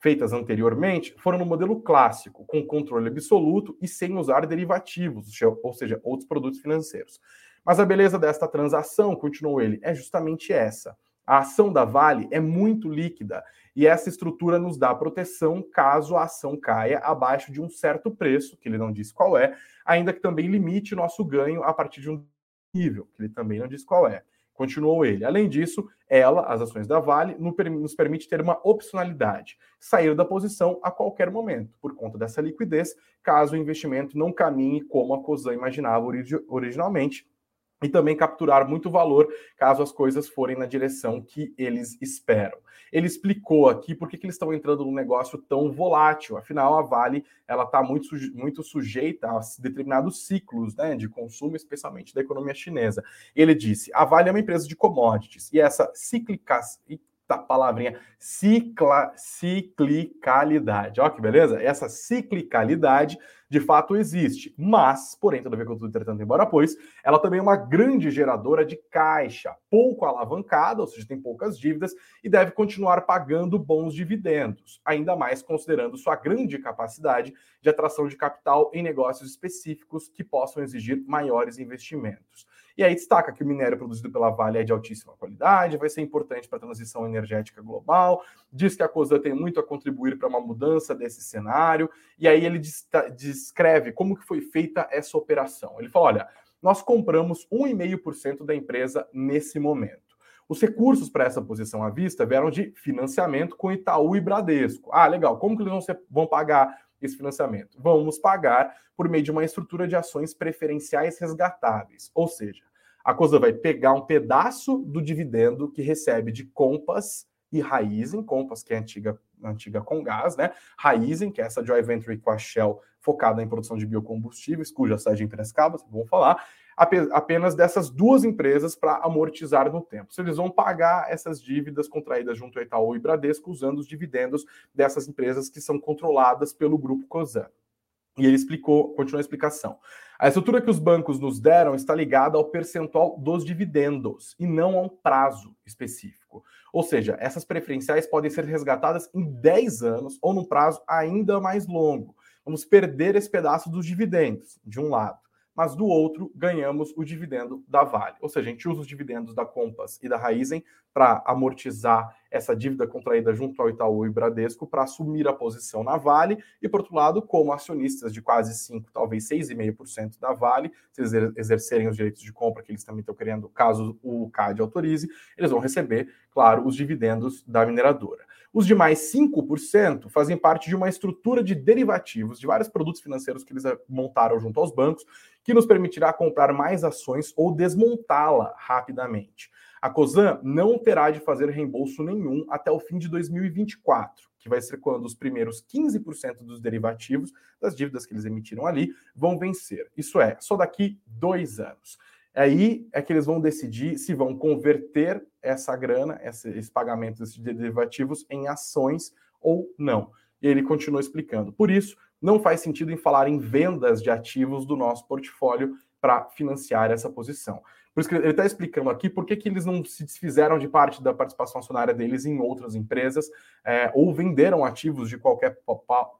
feitas 0.00 0.32
anteriormente 0.32 1.14
foram 1.18 1.38
no 1.38 1.46
modelo 1.46 1.80
clássico, 1.80 2.44
com 2.44 2.62
controle 2.66 3.08
absoluto 3.08 3.76
e 3.80 3.88
sem 3.88 4.16
usar 4.16 4.46
derivativos, 4.46 5.30
ou 5.62 5.72
seja, 5.72 6.00
outros 6.02 6.28
produtos 6.28 6.60
financeiros. 6.60 7.20
Mas 7.64 7.80
a 7.80 7.86
beleza 7.86 8.18
desta 8.18 8.46
transação, 8.46 9.16
continuou 9.16 9.62
ele, 9.62 9.78
é 9.82 9.94
justamente 9.94 10.52
essa. 10.52 10.96
A 11.26 11.38
ação 11.38 11.72
da 11.72 11.84
Vale 11.84 12.28
é 12.30 12.38
muito 12.38 12.88
líquida 12.88 13.42
e 13.74 13.86
essa 13.86 14.08
estrutura 14.08 14.58
nos 14.58 14.76
dá 14.76 14.94
proteção 14.94 15.62
caso 15.62 16.16
a 16.16 16.24
ação 16.24 16.56
caia 16.56 16.98
abaixo 16.98 17.50
de 17.50 17.60
um 17.60 17.68
certo 17.68 18.10
preço, 18.10 18.56
que 18.56 18.68
ele 18.68 18.78
não 18.78 18.92
disse 18.92 19.12
qual 19.12 19.36
é, 19.36 19.56
ainda 19.84 20.12
que 20.12 20.20
também 20.20 20.46
limite 20.46 20.94
nosso 20.94 21.24
ganho 21.24 21.62
a 21.64 21.72
partir 21.72 22.00
de 22.00 22.10
um 22.10 22.24
nível, 22.72 23.08
que 23.14 23.22
ele 23.22 23.28
também 23.28 23.58
não 23.58 23.66
disse 23.66 23.84
qual 23.84 24.06
é. 24.06 24.22
Continuou 24.52 25.04
ele. 25.04 25.24
Além 25.24 25.48
disso, 25.48 25.88
ela, 26.08 26.42
as 26.42 26.60
ações 26.60 26.86
da 26.86 27.00
Vale, 27.00 27.36
nos 27.36 27.94
permite 27.94 28.28
ter 28.28 28.40
uma 28.40 28.60
opcionalidade, 28.62 29.58
sair 29.80 30.14
da 30.14 30.24
posição 30.24 30.78
a 30.80 30.90
qualquer 30.90 31.28
momento, 31.28 31.76
por 31.80 31.94
conta 31.96 32.16
dessa 32.16 32.40
liquidez, 32.40 32.94
caso 33.22 33.54
o 33.54 33.56
investimento 33.56 34.16
não 34.16 34.32
caminhe 34.32 34.82
como 34.82 35.14
a 35.14 35.22
COSAN 35.22 35.54
imaginava 35.54 36.06
originalmente, 36.46 37.26
e 37.84 37.88
também 37.88 38.16
capturar 38.16 38.66
muito 38.66 38.90
valor 38.90 39.28
caso 39.58 39.82
as 39.82 39.92
coisas 39.92 40.26
forem 40.26 40.56
na 40.56 40.64
direção 40.64 41.20
que 41.20 41.54
eles 41.58 42.00
esperam. 42.00 42.58
Ele 42.90 43.06
explicou 43.06 43.68
aqui 43.68 43.94
por 43.94 44.08
que, 44.08 44.16
que 44.16 44.24
eles 44.24 44.36
estão 44.36 44.54
entrando 44.54 44.84
num 44.84 44.94
negócio 44.94 45.36
tão 45.36 45.70
volátil. 45.70 46.38
Afinal, 46.38 46.78
a 46.78 46.82
Vale 46.82 47.24
ela 47.46 47.64
está 47.64 47.82
muito, 47.82 48.08
muito 48.32 48.62
sujeita 48.62 49.28
a 49.28 49.40
determinados 49.58 50.26
ciclos 50.26 50.74
né, 50.74 50.96
de 50.96 51.08
consumo, 51.08 51.56
especialmente 51.56 52.14
da 52.14 52.22
economia 52.22 52.54
chinesa. 52.54 53.04
Ele 53.36 53.54
disse: 53.54 53.90
a 53.92 54.04
Vale 54.04 54.30
é 54.30 54.32
uma 54.32 54.40
empresa 54.40 54.66
de 54.66 54.74
commodities 54.74 55.52
e 55.52 55.60
essa 55.60 55.90
cíclica, 55.94 56.60
da 57.28 57.36
palavrinha 57.36 57.98
cicla, 58.18 59.12
ciclicalidade. 59.16 61.00
Olha 61.00 61.10
que 61.10 61.20
beleza? 61.20 61.62
Essa 61.62 61.88
ciclicalidade 61.88 63.18
de 63.54 63.60
fato 63.60 63.94
existe, 63.94 64.52
mas, 64.58 65.16
porém, 65.20 65.40
todavia, 65.40 65.64
contudo, 65.64 65.86
entretanto, 65.86 66.20
embora 66.20 66.44
pois, 66.44 66.76
ela 67.04 67.20
também 67.20 67.38
é 67.38 67.42
uma 67.42 67.56
grande 67.56 68.10
geradora 68.10 68.64
de 68.64 68.76
caixa, 68.90 69.54
pouco 69.74 70.04
alavancada, 70.04 70.82
ou 70.82 70.86
seja, 70.86 71.04
tem 71.04 71.20
poucas 71.20 71.58
dívidas 71.58 71.96
e 72.22 72.28
deve 72.28 72.52
continuar 72.52 73.00
pagando 73.00 73.58
bons 73.58 73.92
dividendos, 73.92 74.80
ainda 74.84 75.16
mais 75.16 75.42
considerando 75.42 75.98
sua 75.98 76.14
grande 76.14 76.60
capacidade 76.60 77.34
de 77.60 77.68
atração 77.68 78.06
de 78.06 78.16
capital 78.16 78.70
em 78.72 78.84
negócios 78.84 79.28
específicos 79.28 80.08
que 80.08 80.22
possam 80.22 80.62
exigir 80.62 81.02
maiores 81.08 81.58
investimentos. 81.58 82.46
E 82.78 82.84
aí 82.84 82.94
destaca 82.94 83.32
que 83.32 83.42
o 83.42 83.46
minério 83.46 83.76
produzido 83.76 84.12
pela 84.12 84.30
Vale 84.30 84.58
é 84.58 84.64
de 84.64 84.70
altíssima 84.70 85.14
qualidade, 85.16 85.76
vai 85.76 85.88
ser 85.88 86.02
importante 86.02 86.48
para 86.48 86.58
a 86.58 86.60
transição 86.60 87.04
energética 87.04 87.60
global, 87.60 88.22
diz 88.52 88.76
que 88.76 88.82
a 88.84 88.88
COSAN 88.88 89.18
tem 89.18 89.34
muito 89.34 89.58
a 89.58 89.62
contribuir 89.62 90.18
para 90.18 90.28
uma 90.28 90.40
mudança 90.40 90.94
desse 90.94 91.20
cenário, 91.20 91.90
e 92.16 92.28
aí 92.28 92.44
ele 92.44 92.60
descreve 93.16 93.90
como 93.90 94.16
que 94.16 94.24
foi 94.24 94.40
feita 94.40 94.88
essa 94.92 95.18
operação. 95.18 95.76
Ele 95.80 95.88
fala, 95.88 96.06
olha, 96.06 96.28
nós 96.64 96.80
compramos 96.80 97.46
1,5% 97.52 98.42
da 98.42 98.54
empresa 98.54 99.06
nesse 99.12 99.60
momento. 99.60 100.16
Os 100.48 100.62
recursos 100.62 101.10
para 101.10 101.24
essa 101.24 101.42
posição 101.42 101.84
à 101.84 101.90
vista 101.90 102.24
vieram 102.24 102.50
de 102.50 102.72
financiamento 102.74 103.54
com 103.54 103.70
Itaú 103.70 104.16
e 104.16 104.20
Bradesco. 104.20 104.88
Ah, 104.90 105.06
legal. 105.06 105.38
Como 105.38 105.56
que 105.56 105.62
eles 105.62 105.70
vão, 105.70 105.82
ser, 105.82 106.00
vão 106.10 106.26
pagar 106.26 106.74
esse 107.02 107.18
financiamento? 107.18 107.76
Vamos 107.78 108.18
pagar 108.18 108.74
por 108.96 109.10
meio 109.10 109.22
de 109.22 109.30
uma 109.30 109.44
estrutura 109.44 109.86
de 109.86 109.94
ações 109.94 110.32
preferenciais 110.32 111.18
resgatáveis. 111.18 112.10
Ou 112.14 112.26
seja, 112.26 112.64
a 113.04 113.12
COSA 113.12 113.38
vai 113.38 113.52
pegar 113.52 113.92
um 113.92 114.06
pedaço 114.06 114.78
do 114.78 115.02
dividendo 115.02 115.70
que 115.70 115.82
recebe 115.82 116.32
de 116.32 116.44
Compass 116.46 117.26
e 117.52 117.60
Raizen, 117.60 118.22
Compass, 118.22 118.62
que 118.62 118.72
é 118.72 118.78
a 118.78 118.80
antiga, 118.80 119.20
antiga 119.42 119.82
com 119.82 120.02
gás, 120.02 120.34
né? 120.34 120.50
Raizen, 120.78 121.30
que 121.30 121.42
é 121.42 121.44
essa 121.44 121.62
joint 121.62 121.84
venture 121.84 122.16
com 122.16 122.30
a 122.30 122.38
Shell 122.38 122.80
focada 123.04 123.42
em 123.42 123.48
produção 123.48 123.76
de 123.76 123.84
biocombustíveis, 123.84 124.72
cuja 124.72 124.96
sede 124.96 125.22
em 125.22 125.28
Piracicaba, 125.28 125.78
vamos 125.90 126.08
falar, 126.08 126.42
apenas 127.12 127.54
dessas 127.54 127.90
duas 127.90 128.24
empresas 128.24 128.74
para 128.74 128.96
amortizar 128.96 129.70
no 129.70 129.82
tempo. 129.82 130.12
Se 130.12 130.22
eles 130.22 130.38
vão 130.38 130.50
pagar 130.50 131.12
essas 131.12 131.40
dívidas 131.40 131.86
contraídas 131.86 132.36
junto 132.38 132.58
ao 132.58 132.64
Itaú 132.64 132.96
e 132.96 132.98
Bradesco 132.98 133.50
usando 133.50 133.78
os 133.78 133.86
dividendos 133.86 134.44
dessas 134.74 135.06
empresas 135.06 135.50
que 135.50 135.60
são 135.60 135.78
controladas 135.78 136.52
pelo 136.52 136.78
grupo 136.78 137.06
Cosan. 137.06 137.46
E 138.16 138.24
ele 138.24 138.36
explicou, 138.36 138.94
continuou 138.94 139.18
a 139.18 139.20
explicação. 139.20 139.78
A 140.18 140.28
estrutura 140.28 140.62
que 140.62 140.70
os 140.70 140.78
bancos 140.78 141.18
nos 141.18 141.40
deram 141.40 141.74
está 141.74 141.94
ligada 141.94 142.38
ao 142.38 142.44
percentual 142.44 143.18
dos 143.18 143.44
dividendos 143.44 144.34
e 144.38 144.46
não 144.46 144.78
a 144.78 144.82
um 144.82 144.88
prazo 144.88 145.54
específico. 145.66 146.44
Ou 146.72 146.82
seja, 146.82 147.16
essas 147.20 147.44
preferenciais 147.44 148.06
podem 148.06 148.30
ser 148.30 148.44
resgatadas 148.44 149.10
em 149.12 149.24
10 149.24 149.82
anos 149.82 150.18
ou 150.22 150.32
num 150.32 150.44
prazo 150.44 150.80
ainda 150.86 151.40
mais 151.40 151.66
longo. 151.66 152.14
Vamos 152.44 152.64
perder 152.64 153.16
esse 153.16 153.30
pedaço 153.30 153.70
dos 153.70 153.86
dividendos, 153.86 154.60
de 154.64 154.80
um 154.80 154.88
lado 154.88 155.24
mas 155.54 155.76
do 155.76 155.86
outro 155.86 156.32
ganhamos 156.34 156.92
o 156.96 157.04
dividendo 157.04 157.62
da 157.68 157.84
Vale. 157.84 158.16
Ou 158.20 158.28
seja, 158.28 158.48
a 158.48 158.52
gente 158.52 158.68
usa 158.68 158.80
os 158.80 158.86
dividendos 158.86 159.34
da 159.34 159.46
Compass 159.46 160.00
e 160.02 160.08
da 160.08 160.16
Raizen 160.16 160.64
para 160.92 161.22
amortizar 161.26 162.16
essa 162.30 162.54
dívida 162.54 162.86
contraída 162.86 163.32
junto 163.32 163.60
ao 163.62 163.68
Itaú 163.68 164.04
e 164.04 164.10
Bradesco 164.10 164.66
para 164.66 164.82
assumir 164.82 165.28
a 165.28 165.32
posição 165.32 165.84
na 165.84 165.96
Vale 165.96 166.42
e, 166.60 166.68
por 166.68 166.80
outro 166.80 166.94
lado, 166.94 167.22
como 167.22 167.52
acionistas 167.52 168.12
de 168.12 168.20
quase 168.20 168.54
5, 168.54 168.90
talvez 168.92 169.28
6,5% 169.28 170.18
da 170.18 170.32
Vale, 170.32 170.72
se 170.92 171.00
eles 171.00 171.12
exercerem 171.36 171.88
os 171.88 171.96
direitos 171.96 172.22
de 172.22 172.32
compra 172.32 172.62
que 172.62 172.72
eles 172.72 172.84
também 172.84 173.00
estão 173.00 173.14
querendo, 173.14 173.48
caso 173.48 173.98
o 174.02 174.28
CAD 174.30 174.60
autorize, 174.60 175.08
eles 175.38 175.50
vão 175.50 175.60
receber, 175.60 176.12
claro, 176.32 176.66
os 176.66 176.74
dividendos 176.74 177.44
da 177.44 177.64
mineradora. 177.64 178.24
Os 178.54 178.68
demais 178.68 179.12
5% 179.12 180.08
fazem 180.08 180.36
parte 180.36 180.68
de 180.68 180.76
uma 180.76 180.88
estrutura 180.88 181.42
de 181.42 181.56
derivativos 181.56 182.38
de 182.38 182.46
vários 182.46 182.68
produtos 182.68 183.00
financeiros 183.00 183.42
que 183.42 183.52
eles 183.52 183.64
montaram 183.88 184.38
junto 184.38 184.60
aos 184.60 184.72
bancos, 184.72 185.04
que 185.42 185.52
nos 185.52 185.66
permitirá 185.66 186.12
comprar 186.12 186.52
mais 186.52 186.84
ações 186.84 187.32
ou 187.36 187.52
desmontá-la 187.52 188.54
rapidamente. 188.56 189.50
A 189.82 189.90
COSAN 189.90 190.38
não 190.44 190.78
terá 190.78 191.10
de 191.10 191.18
fazer 191.18 191.50
reembolso 191.50 192.04
nenhum 192.04 192.46
até 192.48 192.70
o 192.70 192.78
fim 192.78 192.96
de 192.96 193.08
2024, 193.08 194.30
que 194.38 194.48
vai 194.48 194.62
ser 194.62 194.76
quando 194.76 195.04
os 195.04 195.16
primeiros 195.16 195.60
15% 195.60 196.44
dos 196.44 196.60
derivativos 196.60 197.32
das 197.60 197.74
dívidas 197.74 198.06
que 198.06 198.14
eles 198.14 198.24
emitiram 198.24 198.66
ali 198.66 198.94
vão 199.16 199.36
vencer. 199.36 199.90
Isso 199.96 200.20
é, 200.20 200.36
só 200.38 200.56
daqui 200.56 201.00
dois 201.04 201.58
anos. 201.58 201.98
Aí 202.32 202.86
é 202.92 203.02
que 203.02 203.12
eles 203.12 203.26
vão 203.26 203.40
decidir 203.40 203.98
se 203.98 204.14
vão 204.14 204.38
converter 204.38 205.26
essa 205.44 205.76
grana, 205.76 206.18
esses 206.24 206.70
pagamentos 206.70 207.34
de 207.34 207.52
derivativos, 207.52 208.26
em 208.30 208.48
ações 208.48 209.12
ou 209.40 209.68
não. 209.78 210.10
E 210.40 210.48
ele 210.48 210.62
continua 210.62 211.00
explicando. 211.00 211.52
Por 211.52 211.70
isso, 211.70 211.96
não 212.20 212.40
faz 212.40 212.60
sentido 212.60 212.90
em 212.90 212.96
falar 212.96 213.28
em 213.28 213.38
vendas 213.38 214.02
de 214.02 214.10
ativos 214.10 214.66
do 214.66 214.76
nosso 214.76 215.06
portfólio 215.06 215.74
para 216.00 216.24
financiar 216.30 216.90
essa 216.90 217.10
posição. 217.10 217.62
Por 217.94 218.00
isso 218.00 218.08
que 218.08 218.14
ele 218.16 218.30
está 218.30 218.44
explicando 218.44 218.90
aqui 218.90 219.08
por 219.08 219.24
que, 219.24 219.36
que 219.36 219.48
eles 219.48 219.64
não 219.64 219.84
se 219.84 220.04
desfizeram 220.04 220.58
de 220.58 220.66
parte 220.66 221.00
da 221.00 221.14
participação 221.14 221.60
acionária 221.60 221.94
deles 221.94 222.26
em 222.26 222.40
outras 222.40 222.74
empresas 222.74 223.30
é, 223.64 223.90
ou 223.94 224.12
venderam 224.12 224.64
ativos 224.64 225.08
de 225.08 225.16
qualquer 225.16 225.56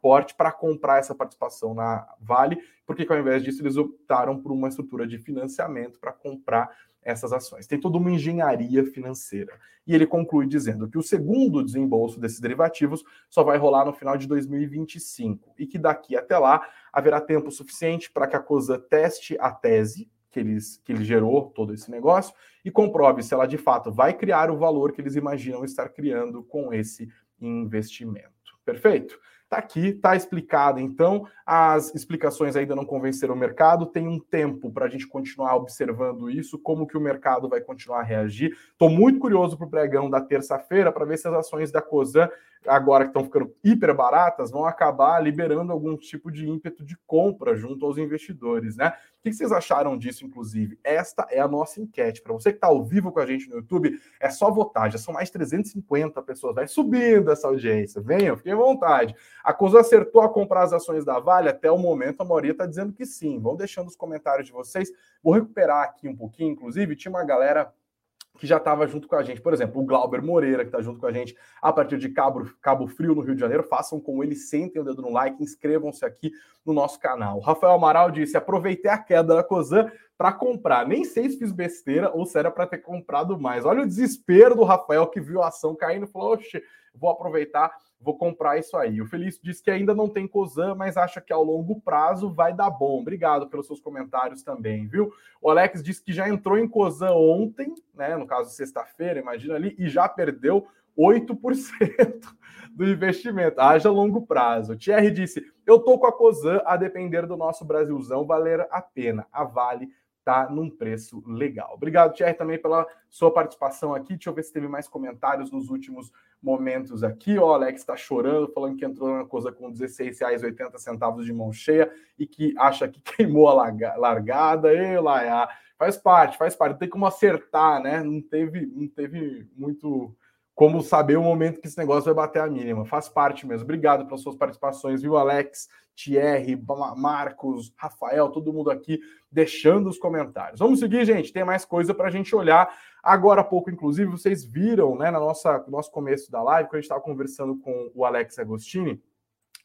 porte 0.01 0.35
para 0.37 0.53
comprar 0.53 0.99
essa 0.99 1.15
participação 1.15 1.75
na 1.75 2.07
Vale, 2.21 2.59
porque 2.87 3.05
ao 3.11 3.19
invés 3.19 3.43
disso 3.43 3.61
eles 3.61 3.77
optaram 3.77 4.41
por 4.41 4.53
uma 4.53 4.69
estrutura 4.69 5.05
de 5.05 5.19
financiamento 5.19 5.99
para 5.99 6.13
comprar 6.13 6.71
essas 7.05 7.33
ações. 7.33 7.67
Tem 7.67 7.79
toda 7.79 7.99
uma 7.99 8.11
engenharia 8.11 8.85
financeira. 8.85 9.53
E 9.87 9.95
ele 9.95 10.07
conclui 10.07 10.47
dizendo 10.47 10.89
que 10.89 10.97
o 10.97 11.03
segundo 11.03 11.63
desembolso 11.63 12.19
desses 12.19 12.41
derivativos 12.41 13.05
só 13.29 13.43
vai 13.43 13.59
rolar 13.59 13.85
no 13.85 13.93
final 13.93 14.17
de 14.17 14.27
2025 14.27 15.55
e 15.59 15.67
que 15.67 15.79
daqui 15.79 16.17
até 16.17 16.39
lá 16.39 16.67
haverá 16.93 17.21
tempo 17.21 17.51
suficiente 17.51 18.11
para 18.11 18.27
que 18.27 18.37
a 18.37 18.41
COSA 18.41 18.79
teste 18.79 19.37
a 19.39 19.51
tese 19.51 20.11
que, 20.31 20.41
eles, 20.41 20.81
que 20.85 20.93
ele 20.93 21.05
gerou 21.05 21.51
todo 21.51 21.73
esse 21.73 21.91
negócio 21.91 22.35
e 22.65 22.71
comprove 22.71 23.23
se 23.23 23.35
ela 23.35 23.47
de 23.47 23.59
fato 23.59 23.93
vai 23.93 24.15
criar 24.15 24.51
o 24.51 24.57
valor 24.57 24.93
que 24.93 25.01
eles 25.01 25.15
imaginam 25.15 25.65
estar 25.65 25.89
criando 25.91 26.43
com 26.43 26.73
esse 26.73 27.09
investimento. 27.41 28.33
Perfeito? 28.65 29.19
Tá 29.55 29.59
aqui, 29.59 29.93
tá 29.93 30.17
explicado. 30.17 30.81
Então, 30.81 31.29
as 31.47 31.95
explicações 31.95 32.57
ainda 32.57 32.75
não 32.75 32.85
convenceram 32.85 33.35
o 33.35 33.39
mercado. 33.39 33.87
Tem 33.87 34.09
um 34.09 34.19
tempo 34.19 34.69
para 34.69 34.87
a 34.87 34.89
gente 34.89 35.07
continuar 35.07 35.55
observando 35.55 36.29
isso, 36.29 36.59
como 36.59 36.89
que 36.89 36.99
o 36.99 37.01
mercado 37.01 37.49
vai 37.49 37.61
continuar 37.61 38.01
a 38.01 38.03
reagir. 38.03 38.57
Estou 38.73 38.91
muito 38.91 39.21
curioso 39.21 39.57
para 39.57 39.67
o 39.69 39.71
pregão 39.71 40.11
da 40.11 40.21
terça-feira 40.21 40.91
para 40.91 41.05
ver 41.05 41.19
se 41.19 41.29
as 41.29 41.35
ações 41.35 41.71
da 41.71 41.81
Cosan 41.81 42.29
agora 42.67 43.05
que 43.05 43.11
estão 43.11 43.25
ficando 43.25 43.55
hiper 43.63 43.95
baratas, 43.95 44.51
vão 44.51 44.65
acabar 44.65 45.21
liberando 45.23 45.73
algum 45.73 45.97
tipo 45.97 46.31
de 46.31 46.49
ímpeto 46.49 46.85
de 46.85 46.97
compra 47.07 47.57
junto 47.57 47.85
aos 47.85 47.99
investidores, 47.99 48.77
né? 48.77 48.95
O 49.19 49.23
que 49.23 49.33
vocês 49.33 49.53
acharam 49.53 49.97
disso, 49.97 50.25
inclusive? 50.25 50.79
Esta 50.85 51.27
é 51.31 51.41
a 51.41 51.49
nossa 51.49 51.81
enquete. 51.81 52.21
Para 52.21 52.33
você 52.33 52.51
que 52.51 52.59
está 52.59 52.67
ao 52.67 52.85
vivo 52.85 53.11
com 53.11 53.21
a 53.21 53.27
gente 53.27 53.49
no 53.49 53.57
YouTube, 53.57 53.99
é 54.21 54.29
só 54.29 54.51
votar. 54.51 54.91
Já 54.91 54.99
são 54.99 55.15
mais 55.15 55.31
350 55.31 56.21
pessoas. 56.23 56.55
Vai 56.55 56.69
subindo 56.69 57.31
essa 57.31 57.49
audiência. 57.49 58.03
Venham, 58.03 58.37
fiquem 58.37 58.53
à 58.53 58.57
vontade. 58.57 59.15
A 59.43 59.53
Coisa 59.55 59.81
acertou 59.81 60.21
a 60.21 60.29
comprar 60.29 60.65
as 60.65 60.73
ações 60.75 61.05
da 61.05 61.19
Vale? 61.19 61.49
Até 61.49 61.71
o 61.71 61.79
momento, 61.79 62.21
a 62.21 62.25
maioria 62.25 62.53
está 62.53 62.67
dizendo 62.67 62.93
que 62.93 63.07
sim. 63.07 63.39
Vão 63.39 63.57
deixando 63.57 63.89
os 63.89 63.97
comentários 63.97 64.47
de 64.47 64.53
vocês. 64.53 64.91
Vou 65.23 65.33
recuperar 65.33 65.85
aqui 65.85 66.07
um 66.07 66.15
pouquinho. 66.15 66.53
Inclusive, 66.53 66.95
tinha 66.95 67.11
uma 67.11 67.25
galera 67.25 67.73
que 68.39 68.47
já 68.47 68.57
estava 68.57 68.87
junto 68.87 69.07
com 69.07 69.17
a 69.17 69.23
gente. 69.23 69.41
Por 69.41 69.53
exemplo, 69.53 69.81
o 69.81 69.85
Glauber 69.85 70.23
Moreira, 70.23 70.65
que 70.65 70.69
está 70.69 70.81
junto 70.81 70.99
com 70.99 71.07
a 71.07 71.13
gente 71.13 71.37
a 71.63 71.73
partir 71.73 71.99
de 71.99 72.09
Cabo, 72.09 72.51
Cabo 72.61 72.87
Frio, 72.87 73.15
no 73.15 73.21
Rio 73.21 73.35
de 73.35 73.41
Janeiro. 73.41 73.63
Façam 73.63 74.01
como 74.01 74.23
ele, 74.25 74.35
sentem 74.35 74.81
o 74.83 74.85
dedo 74.85 75.03
no 75.03 75.11
like, 75.11 75.43
inscrevam-se 75.43 76.05
aqui 76.05 76.33
no 76.65 76.73
nosso 76.73 76.99
canal. 76.99 77.41
Rafael 77.41 77.75
Amaral 77.75 78.11
disse: 78.11 78.37
aproveitei 78.37 78.91
a 78.91 78.99
queda 78.99 79.37
da 79.37 79.45
Cosan 79.45 79.91
para 80.17 80.33
comprar. 80.33 80.87
Nem 80.87 81.05
sei 81.05 81.29
se 81.29 81.39
fiz 81.39 81.53
besteira 81.53 82.11
ou 82.13 82.27
se 82.27 82.39
era 82.39 82.51
para 82.51 82.67
ter 82.67 82.79
comprado 82.79 83.39
mais. 83.39 83.65
Olha 83.65 83.83
o 83.83 83.87
desespero 83.87 84.55
do 84.55 84.65
Rafael 84.65 85.07
que 85.07 85.21
viu 85.21 85.43
a 85.43 85.49
ação 85.49 85.75
caindo 85.75 86.07
e 86.07 86.11
falou: 86.11 86.33
Oxe, 86.33 86.63
vou 86.95 87.11
aproveitar 87.11 87.73
vou 88.05 88.17
comprar 88.19 88.59
isso 88.59 88.77
aí. 88.77 89.01
O 89.01 89.07
Felício 89.07 89.41
disse 89.43 89.63
que 89.63 89.71
ainda 89.71 89.95
não 89.95 90.09
tem 90.09 90.29
COSAN, 90.29 90.75
mas 90.75 90.97
acha 90.97 91.21
que 91.21 91.33
ao 91.33 91.43
longo 91.43 91.81
prazo 91.81 92.31
vai 92.31 92.53
dar 92.53 92.71
bom. 92.71 93.01
Obrigado 93.01 93.49
pelos 93.49 93.67
seus 93.67 93.81
comentários 93.81 94.43
também, 94.43 94.87
viu? 94.87 95.13
O 95.41 95.49
Alex 95.49 95.83
disse 95.83 96.05
que 96.05 96.13
já 96.13 96.29
entrou 96.29 96.59
em 96.59 96.69
COSAN 96.69 97.13
ontem, 97.13 97.75
né? 97.95 98.15
No 98.17 98.27
caso, 98.27 98.51
sexta-feira, 98.51 99.19
imagina 99.19 99.55
ali, 99.55 99.75
e 99.79 99.89
já 99.89 100.07
perdeu 100.07 100.67
8% 100.97 102.29
do 102.71 102.87
investimento. 102.87 103.61
Haja 103.61 103.91
longo 103.91 104.27
prazo. 104.27 104.77
Thierry 104.77 105.11
disse: 105.11 105.45
Eu 105.67 105.79
tô 105.79 105.99
com 105.99 106.07
a 106.07 106.13
COSAN, 106.13 106.61
a 106.67 106.77
depender 106.77 107.27
do 107.27 107.37
nosso 107.37 107.65
Brasilzão, 107.65 108.27
valer 108.27 108.67
a 108.71 108.83
pena. 108.83 109.27
A 109.33 109.45
Vale 109.45 109.89
tá 110.25 110.49
num 110.49 110.71
preço 110.71 111.23
legal. 111.27 111.75
Obrigado, 111.75 112.15
Thierry, 112.15 112.35
também 112.35 112.59
pela 112.61 112.87
sua 113.11 113.31
participação 113.33 113.95
aqui. 113.95 114.15
Deixa 114.15 114.31
eu 114.31 114.35
ver 114.35 114.43
se 114.43 114.53
teve 114.53 114.67
mais 114.67 114.89
comentários 114.89 115.51
nos 115.51 115.69
últimos 115.69 116.11
momentos 116.43 117.05
aqui. 117.05 117.39
O 117.39 117.53
Alex 117.53 117.81
está 117.81 117.97
chorando, 117.97 118.49
falando 118.53 118.77
que 118.77 118.85
entrou 118.85 119.11
na 119.11 119.25
coisa 119.25 119.53
com 119.53 119.69
R$16,80 119.69 121.23
de 121.23 121.33
mão 121.33 121.53
cheia 121.53 121.93
e 122.19 122.27
que 122.27 122.55
acha 122.59 122.89
que 122.89 123.01
queimou 123.17 123.49
a 123.49 123.97
largada. 123.97 124.73
Ei, 124.73 124.99
Laia, 124.99 125.49
faz 125.77 125.97
parte, 125.97 126.39
faz 126.39 126.57
parte. 126.57 126.79
Tem 126.79 126.89
como 126.89 127.07
acertar, 127.07 127.83
né? 127.83 128.03
Não 128.03 128.21
teve, 128.21 128.67
não 128.67 128.89
teve 128.89 129.47
muito 129.57 130.15
como 130.55 130.83
saber 130.83 131.17
o 131.17 131.23
momento 131.23 131.61
que 131.61 131.67
esse 131.67 131.79
negócio 131.79 132.05
vai 132.05 132.15
bater 132.15 132.41
a 132.41 132.47
mínima. 132.47 132.85
Faz 132.85 133.09
parte 133.09 133.47
mesmo. 133.47 133.65
Obrigado 133.65 134.07
pelas 134.07 134.23
suas 134.23 134.37
participações, 134.37 135.03
viu, 135.03 135.17
Alex, 135.17 135.69
Thierry, 135.97 136.61
Marcos, 136.97 137.73
Rafael, 137.77 138.29
todo 138.31 138.53
mundo 138.53 138.71
aqui 138.71 139.01
deixando 139.31 139.89
os 139.89 139.99
comentários. 139.99 140.61
Vamos 140.61 140.79
seguir, 140.79 141.05
gente. 141.05 141.33
Tem 141.33 141.45
mais 141.45 141.65
coisa 141.65 141.93
para 141.93 142.07
a 142.07 142.11
gente 142.11 142.35
olhar. 142.35 142.73
Agora 143.03 143.41
há 143.41 143.45
pouco, 143.45 143.71
inclusive, 143.71 144.11
vocês 144.11 144.45
viram, 144.45 144.97
né, 144.97 145.11
na 145.11 145.19
nossa 145.19 145.59
no 145.59 145.73
nosso 145.73 145.91
começo 145.91 146.31
da 146.31 146.43
live, 146.43 146.69
quando 146.69 146.75
a 146.75 146.81
gente 146.81 146.85
estava 146.85 147.01
conversando 147.01 147.57
com 147.59 147.91
o 147.95 148.05
Alex 148.05 148.39
Agostini 148.39 149.03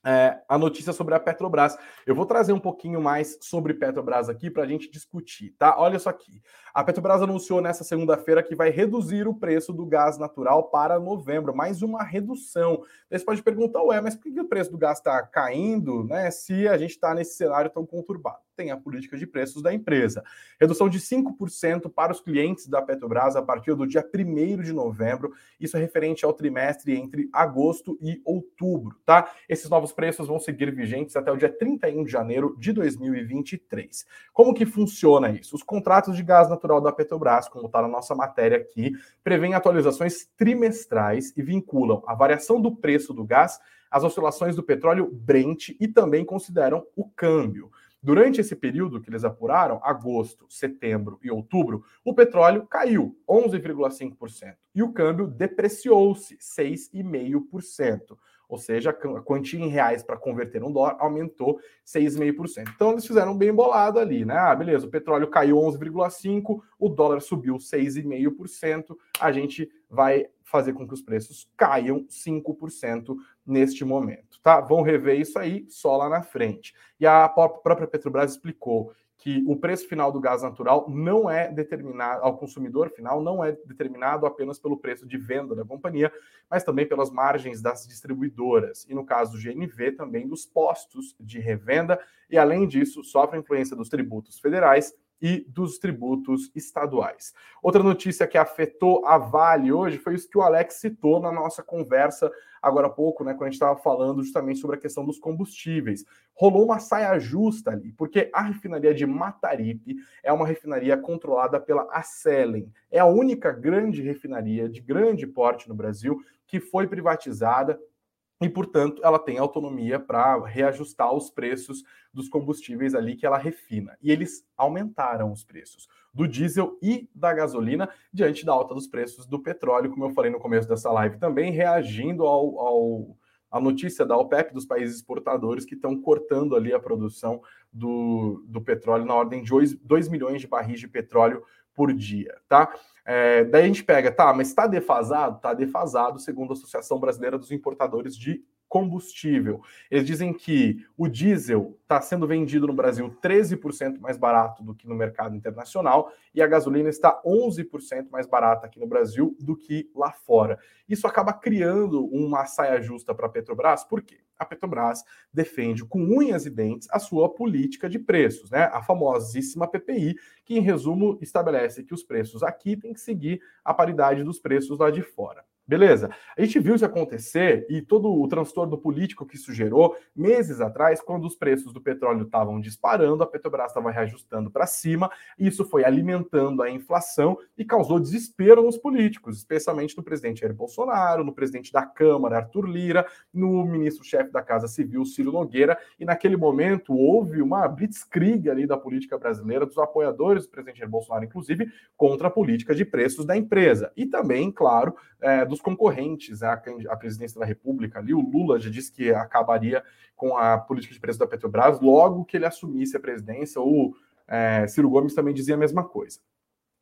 é, 0.05 0.39
a 0.47 0.57
notícia 0.57 0.93
sobre 0.93 1.13
a 1.13 1.19
Petrobras. 1.19 1.77
Eu 2.05 2.15
vou 2.15 2.25
trazer 2.25 2.53
um 2.53 2.59
pouquinho 2.59 3.01
mais 3.01 3.38
sobre 3.41 3.73
Petrobras 3.73 4.29
aqui 4.29 4.49
para 4.49 4.63
a 4.63 4.67
gente 4.67 4.89
discutir, 4.89 5.55
tá? 5.57 5.75
Olha 5.77 5.99
só 5.99 6.09
aqui. 6.09 6.41
A 6.73 6.83
Petrobras 6.83 7.21
anunciou 7.21 7.62
nessa 7.62 7.83
segunda-feira 7.83 8.43
que 8.43 8.55
vai 8.55 8.69
reduzir 8.69 9.27
o 9.27 9.33
preço 9.33 9.73
do 9.73 9.85
gás 9.85 10.17
natural 10.17 10.69
para 10.69 10.99
novembro, 10.99 11.55
mais 11.55 11.81
uma 11.81 12.03
redução. 12.03 12.83
Você 13.12 13.25
pode 13.25 13.43
perguntar, 13.43 13.81
ué, 13.83 13.99
mas 14.01 14.15
por 14.15 14.31
que 14.31 14.39
o 14.39 14.47
preço 14.47 14.71
do 14.71 14.77
gás 14.77 14.99
está 14.99 15.21
caindo, 15.23 16.03
né? 16.05 16.31
Se 16.31 16.67
a 16.67 16.77
gente 16.77 16.91
está 16.91 17.13
nesse 17.13 17.35
cenário 17.35 17.69
tão 17.69 17.85
conturbado? 17.85 18.48
Tem 18.59 18.71
a 18.71 18.77
política 18.77 19.17
de 19.17 19.25
preços 19.25 19.61
da 19.61 19.73
empresa. 19.73 20.21
Redução 20.59 20.89
de 20.89 20.99
5% 20.99 21.89
para 21.89 22.11
os 22.11 22.19
clientes 22.19 22.67
da 22.67 22.81
Petrobras 22.81 23.37
a 23.37 23.41
partir 23.41 23.73
do 23.73 23.87
dia 23.87 24.03
1 24.03 24.61
de 24.61 24.73
novembro. 24.73 25.31
Isso 25.57 25.77
é 25.77 25.79
referente 25.79 26.25
ao 26.25 26.33
trimestre 26.33 26.93
entre 26.93 27.29
agosto 27.31 27.97
e 28.01 28.21
outubro, 28.25 28.97
tá? 29.05 29.31
Esses 29.47 29.69
novos 29.69 29.93
preços 29.93 30.27
vão 30.27 30.41
seguir 30.41 30.75
vigentes 30.75 31.15
até 31.15 31.31
o 31.31 31.37
dia 31.37 31.47
31 31.47 32.03
de 32.03 32.11
janeiro 32.11 32.53
de 32.59 32.73
2023. 32.73 34.05
Como 34.33 34.53
que 34.53 34.65
funciona 34.65 35.29
isso? 35.29 35.55
Os 35.55 35.63
contratos 35.63 36.17
de 36.17 36.21
gás 36.21 36.49
natural 36.49 36.81
da 36.81 36.91
Petrobras, 36.91 37.47
como 37.47 37.67
está 37.67 37.81
na 37.81 37.87
nossa 37.87 38.13
matéria 38.13 38.57
aqui, 38.57 38.91
prevêem 39.23 39.53
atualizações 39.53 40.27
trimestrais 40.35 41.31
e 41.37 41.41
vinculam 41.41 42.03
a 42.05 42.13
variação 42.13 42.59
do 42.59 42.75
preço 42.75 43.13
do 43.13 43.23
gás 43.23 43.57
às 43.89 44.03
oscilações 44.03 44.55
do 44.55 44.63
petróleo 44.63 45.09
Brent 45.11 45.69
e 45.79 45.87
também 45.87 46.23
consideram 46.23 46.85
o 46.95 47.09
câmbio. 47.09 47.71
Durante 48.01 48.39
esse 48.39 48.55
período 48.55 49.01
que 49.01 49.09
eles 49.09 49.25
apuraram, 49.25 49.81
agosto, 49.83 50.45
setembro 50.49 51.19
e 51.21 51.29
outubro, 51.29 51.83
o 52.03 52.13
petróleo 52.13 52.65
caiu 52.65 53.17
11,5% 53.29 54.55
e 54.73 54.81
o 54.81 54.93
câmbio 54.93 55.27
depreciou-se 55.27 56.38
6,5%. 56.38 58.17
Ou 58.49 58.57
seja, 58.57 58.89
a 58.89 59.21
quantia 59.21 59.59
em 59.59 59.67
reais 59.67 60.01
para 60.01 60.17
converter 60.17 60.63
um 60.63 60.71
dólar 60.71 60.97
aumentou 60.99 61.59
6,5%. 61.85 62.71
Então 62.75 62.91
eles 62.91 63.05
fizeram 63.05 63.38
bem 63.38 63.53
bolado 63.53 63.99
ali, 63.99 64.25
né? 64.25 64.35
Ah, 64.35 64.55
beleza, 64.55 64.88
o 64.88 64.89
petróleo 64.89 65.27
caiu 65.27 65.57
11,5%, 65.57 66.59
o 66.79 66.89
dólar 66.89 67.21
subiu 67.21 67.57
6,5%, 67.57 68.97
a 69.21 69.31
gente 69.31 69.71
vai 69.88 70.25
fazer 70.43 70.73
com 70.73 70.88
que 70.88 70.93
os 70.95 71.01
preços 71.01 71.47
caiam 71.55 72.05
5% 72.07 73.15
neste 73.45 73.85
momento, 73.85 74.39
tá? 74.41 74.59
Vão 74.59 74.81
rever 74.81 75.19
isso 75.19 75.38
aí 75.38 75.67
só 75.69 75.95
lá 75.95 76.09
na 76.09 76.23
frente. 76.23 76.73
E 76.99 77.05
a 77.05 77.29
própria 77.29 77.88
Petrobras 77.88 78.31
explicou 78.31 78.91
que 79.19 79.43
o 79.45 79.55
preço 79.58 79.86
final 79.88 80.13
do 80.13 80.19
gás 80.19 80.41
natural 80.41 80.86
não 80.89 81.29
é 81.29 81.51
determinado 81.51 82.23
ao 82.23 82.38
consumidor 82.38 82.89
final, 82.89 83.21
não 83.21 83.43
é 83.43 83.51
determinado 83.65 84.25
apenas 84.25 84.58
pelo 84.58 84.77
preço 84.77 85.05
de 85.05 85.17
venda 85.17 85.53
da 85.53 85.65
companhia, 85.65 86.12
mas 86.49 86.63
também 86.63 86.88
pelas 86.88 87.12
margens 87.12 87.62
das 87.62 87.86
distribuidoras. 87.86 88.86
E 88.88 88.95
no 88.95 89.05
caso 89.05 89.34
do 89.34 89.38
GNV, 89.38 89.91
também 89.91 90.25
dos 90.25 90.45
postos 90.45 91.17
de 91.19 91.38
revenda, 91.38 91.99
e 92.29 92.38
além 92.38 92.65
disso, 92.65 93.03
sofre 93.03 93.38
influência 93.38 93.75
dos 93.75 93.89
tributos 93.89 94.39
federais 94.39 94.93
e 95.21 95.45
dos 95.47 95.77
tributos 95.77 96.51
estaduais. 96.55 97.34
Outra 97.62 97.84
notícia 97.84 98.27
que 98.27 98.38
afetou 98.38 99.05
a 99.05 99.17
Vale 99.17 99.71
hoje 99.71 99.97
foi 99.97 100.15
isso 100.15 100.29
que 100.29 100.38
o 100.38 100.41
Alex 100.41 100.75
citou 100.75 101.19
na 101.19 101.32
nossa 101.32 101.62
conversa 101.62 102.32
agora 102.62 102.88
há 102.88 102.89
pouco, 102.89 103.23
né, 103.23 103.34
quando 103.34 103.43
a 103.43 103.45
gente 103.45 103.53
estava 103.53 103.79
falando 103.79 104.21
justamente 104.21 104.60
sobre 104.60 104.75
a 104.75 104.79
questão 104.79 105.05
dos 105.05 105.19
combustíveis. 105.19 106.05
Rolou 106.34 106.65
uma 106.65 106.79
saia 106.79 107.17
justa 107.19 107.71
ali, 107.71 107.91
porque 107.93 108.29
a 108.34 108.41
refinaria 108.41 108.93
de 108.93 109.05
Mataripe 109.05 109.95
é 110.23 110.32
uma 110.32 110.45
refinaria 110.45 110.97
controlada 110.97 111.60
pela 111.60 111.88
Acelen. 111.91 112.71
É 112.91 112.99
a 112.99 113.05
única 113.05 113.51
grande 113.51 114.01
refinaria 114.01 114.69
de 114.69 114.82
grande 114.82 115.25
porte 115.25 115.67
no 115.69 115.75
Brasil 115.75 116.19
que 116.45 116.60
foi 116.60 116.88
privatizada 116.88 117.79
e, 118.41 118.47
portanto, 118.47 119.02
ela 119.04 119.19
tem 119.19 119.38
autonomia 119.38 119.99
para 119.99 120.39
reajustar 120.45 121.13
os 121.13 121.30
preços 121.30 121.84
dos 122.13 122.30
combustíveis 122.30 122.95
ali 122.95 123.15
que 123.15 123.25
ela 123.25 123.38
refina. 123.38 123.97
E 124.02 124.12
eles 124.12 124.45
aumentaram 124.56 125.32
os 125.32 125.43
preços 125.43 125.88
do 126.13 126.28
diesel 126.28 126.78
e 126.82 127.10
da 127.13 127.34
gasolina 127.34 127.89
diante 128.13 128.45
da 128.45 128.54
alta 128.54 128.73
dos 128.73 128.88
preços 128.88 129.25
do 129.25 129.39
petróleo, 129.39 129.91
como 129.91 130.06
eu 130.06 130.12
falei 130.12 130.32
no 130.32 130.39
começo 130.39 130.67
dessa 130.67 130.91
live 130.91 131.17
também, 131.17 131.52
reagindo 131.52 132.23
ao, 132.23 132.60
ao 132.60 133.17
a 133.52 133.60
notícia 133.60 134.06
da 134.06 134.15
OPEP, 134.15 134.54
dos 134.54 134.65
países 134.65 134.98
exportadores, 134.98 135.65
que 135.65 135.73
estão 135.73 136.00
cortando 136.00 136.56
ali 136.56 136.71
a 136.71 136.79
produção 136.79 137.42
do, 137.73 138.44
do 138.48 138.62
petróleo 138.62 139.06
na 139.06 139.15
ordem 139.15 139.42
de 139.42 139.52
2 139.77 140.08
milhões 140.08 140.42
de 140.42 140.48
barris 140.48 140.79
de 140.79 140.87
petróleo 140.87 141.44
por 141.80 141.94
dia, 141.94 142.36
tá? 142.50 142.73
É, 143.06 143.46
daí 143.46 143.63
a 143.63 143.67
gente 143.67 143.86
pega, 143.86 144.12
tá, 144.12 144.34
mas 144.34 144.50
está 144.50 144.67
defasado? 144.67 145.38
Está 145.38 145.54
defasado, 145.54 146.19
segundo 146.19 146.50
a 146.50 146.54
Associação 146.54 147.00
Brasileira 147.00 147.38
dos 147.38 147.54
Importadores 147.54 148.17
de 148.17 148.44
combustível. 148.69 149.61
Eles 149.89 150.05
dizem 150.05 150.31
que 150.31 150.85
o 150.95 151.07
diesel 151.07 151.75
está 151.81 151.99
sendo 151.99 152.27
vendido 152.27 152.67
no 152.67 152.73
Brasil 152.73 153.13
13% 153.21 153.99
mais 153.99 154.15
barato 154.15 154.63
do 154.63 154.75
que 154.75 154.87
no 154.87 154.95
mercado 154.95 155.35
internacional 155.35 156.13
e 156.33 156.41
a 156.41 156.47
gasolina 156.47 156.87
está 156.87 157.19
11% 157.25 158.09
mais 158.11 158.27
barata 158.27 158.67
aqui 158.67 158.79
no 158.79 158.87
Brasil 158.87 159.35
do 159.39 159.57
que 159.57 159.89
lá 159.95 160.11
fora. 160.11 160.59
Isso 160.87 161.07
acaba 161.07 161.33
criando 161.33 162.05
uma 162.05 162.45
saia 162.45 162.79
justa 162.79 163.13
para 163.13 163.25
a 163.25 163.29
Petrobras, 163.29 163.83
por 163.83 164.03
quê? 164.03 164.19
A 164.37 164.45
Petrobras 164.45 165.03
defende 165.33 165.83
com 165.83 165.99
unhas 165.99 166.45
e 166.45 166.49
dentes 166.49 166.87
a 166.91 166.99
sua 166.99 167.27
política 167.27 167.89
de 167.89 167.99
preços, 167.99 168.51
né? 168.51 168.69
A 168.71 168.81
famosíssima 168.81 169.67
PPI, 169.67 170.15
que 170.45 170.57
em 170.57 170.61
resumo 170.61 171.17
estabelece 171.21 171.83
que 171.83 171.93
os 171.93 172.03
preços 172.03 172.41
aqui 172.41 172.77
têm 172.77 172.93
que 172.93 173.01
seguir 173.01 173.41
a 173.65 173.73
paridade 173.73 174.23
dos 174.23 174.39
preços 174.39 174.79
lá 174.79 174.89
de 174.89 175.01
fora. 175.01 175.43
Beleza? 175.69 176.09
A 176.35 176.41
gente 176.41 176.57
viu 176.57 176.73
isso 176.73 176.83
acontecer 176.83 177.67
e 177.69 177.79
todo 177.79 178.11
o 178.11 178.27
transtorno 178.27 178.75
político 178.75 179.23
que 179.23 179.35
isso 179.35 179.53
gerou 179.53 179.95
meses 180.15 180.61
atrás, 180.61 180.99
quando 180.99 181.27
os 181.27 181.35
preços 181.35 181.71
do 181.71 181.79
petróleo 181.79 182.23
estavam 182.23 182.59
disparando, 182.59 183.21
a 183.21 183.27
Petrobras 183.27 183.67
estava 183.67 183.91
reajustando 183.91 184.49
para 184.49 184.65
cima, 184.65 185.11
isso 185.37 185.63
foi 185.63 185.85
alimentando 185.85 186.63
a 186.63 186.71
inflação 186.71 187.37
e 187.55 187.63
causou 187.63 187.99
desespero 187.99 188.63
nos 188.63 188.79
políticos, 188.79 189.37
especialmente 189.37 189.95
no 189.95 190.01
presidente 190.01 190.41
Jair 190.41 190.55
Bolsonaro, 190.55 191.23
no 191.23 191.35
presidente 191.35 191.71
da 191.71 191.85
Câmara, 191.85 192.37
Arthur 192.37 192.65
Lira, 192.65 193.05
no 193.31 193.63
ministro-chefe 193.63 194.31
da 194.31 194.41
Casa 194.41 194.67
Civil, 194.67 195.05
Ciro 195.05 195.31
Nogueira, 195.31 195.77
e 195.99 196.03
naquele 196.03 196.35
momento 196.35 196.95
houve 196.95 197.43
uma 197.43 197.67
blitzkrieg 197.67 198.49
ali 198.49 198.65
da 198.65 198.75
política 198.75 199.19
brasileira, 199.19 199.67
dos 199.67 199.77
apoiadores 199.77 200.47
do 200.47 200.49
presidente 200.49 200.79
Jair 200.79 200.89
Bolsonaro, 200.89 201.25
inclusive, 201.25 201.71
contra 201.95 202.27
a 202.27 202.31
política 202.31 202.73
de 202.73 202.83
preços 202.83 203.23
da 203.23 203.37
empresa. 203.37 203.91
E 203.95 204.07
também, 204.07 204.51
claro, 204.51 204.95
é, 205.21 205.45
dos 205.45 205.58
concorrentes 205.62 206.43
à, 206.43 206.53
à 206.53 206.95
presidência 206.95 207.39
da 207.39 207.45
República 207.45 207.99
ali. 207.99 208.13
O 208.13 208.21
Lula 208.21 208.60
já 208.60 208.69
disse 208.69 208.91
que 208.91 209.12
acabaria 209.12 209.83
com 210.15 210.37
a 210.37 210.57
política 210.57 210.93
de 210.93 210.99
preço 210.99 211.19
da 211.19 211.27
Petrobras 211.27 211.79
logo 211.79 212.25
que 212.25 212.37
ele 212.37 212.45
assumisse 212.45 212.97
a 212.97 212.99
presidência. 212.99 213.62
O 213.62 213.95
é, 214.27 214.67
Ciro 214.67 214.89
Gomes 214.89 215.13
também 215.13 215.33
dizia 215.33 215.55
a 215.55 215.57
mesma 215.57 215.83
coisa. 215.83 216.19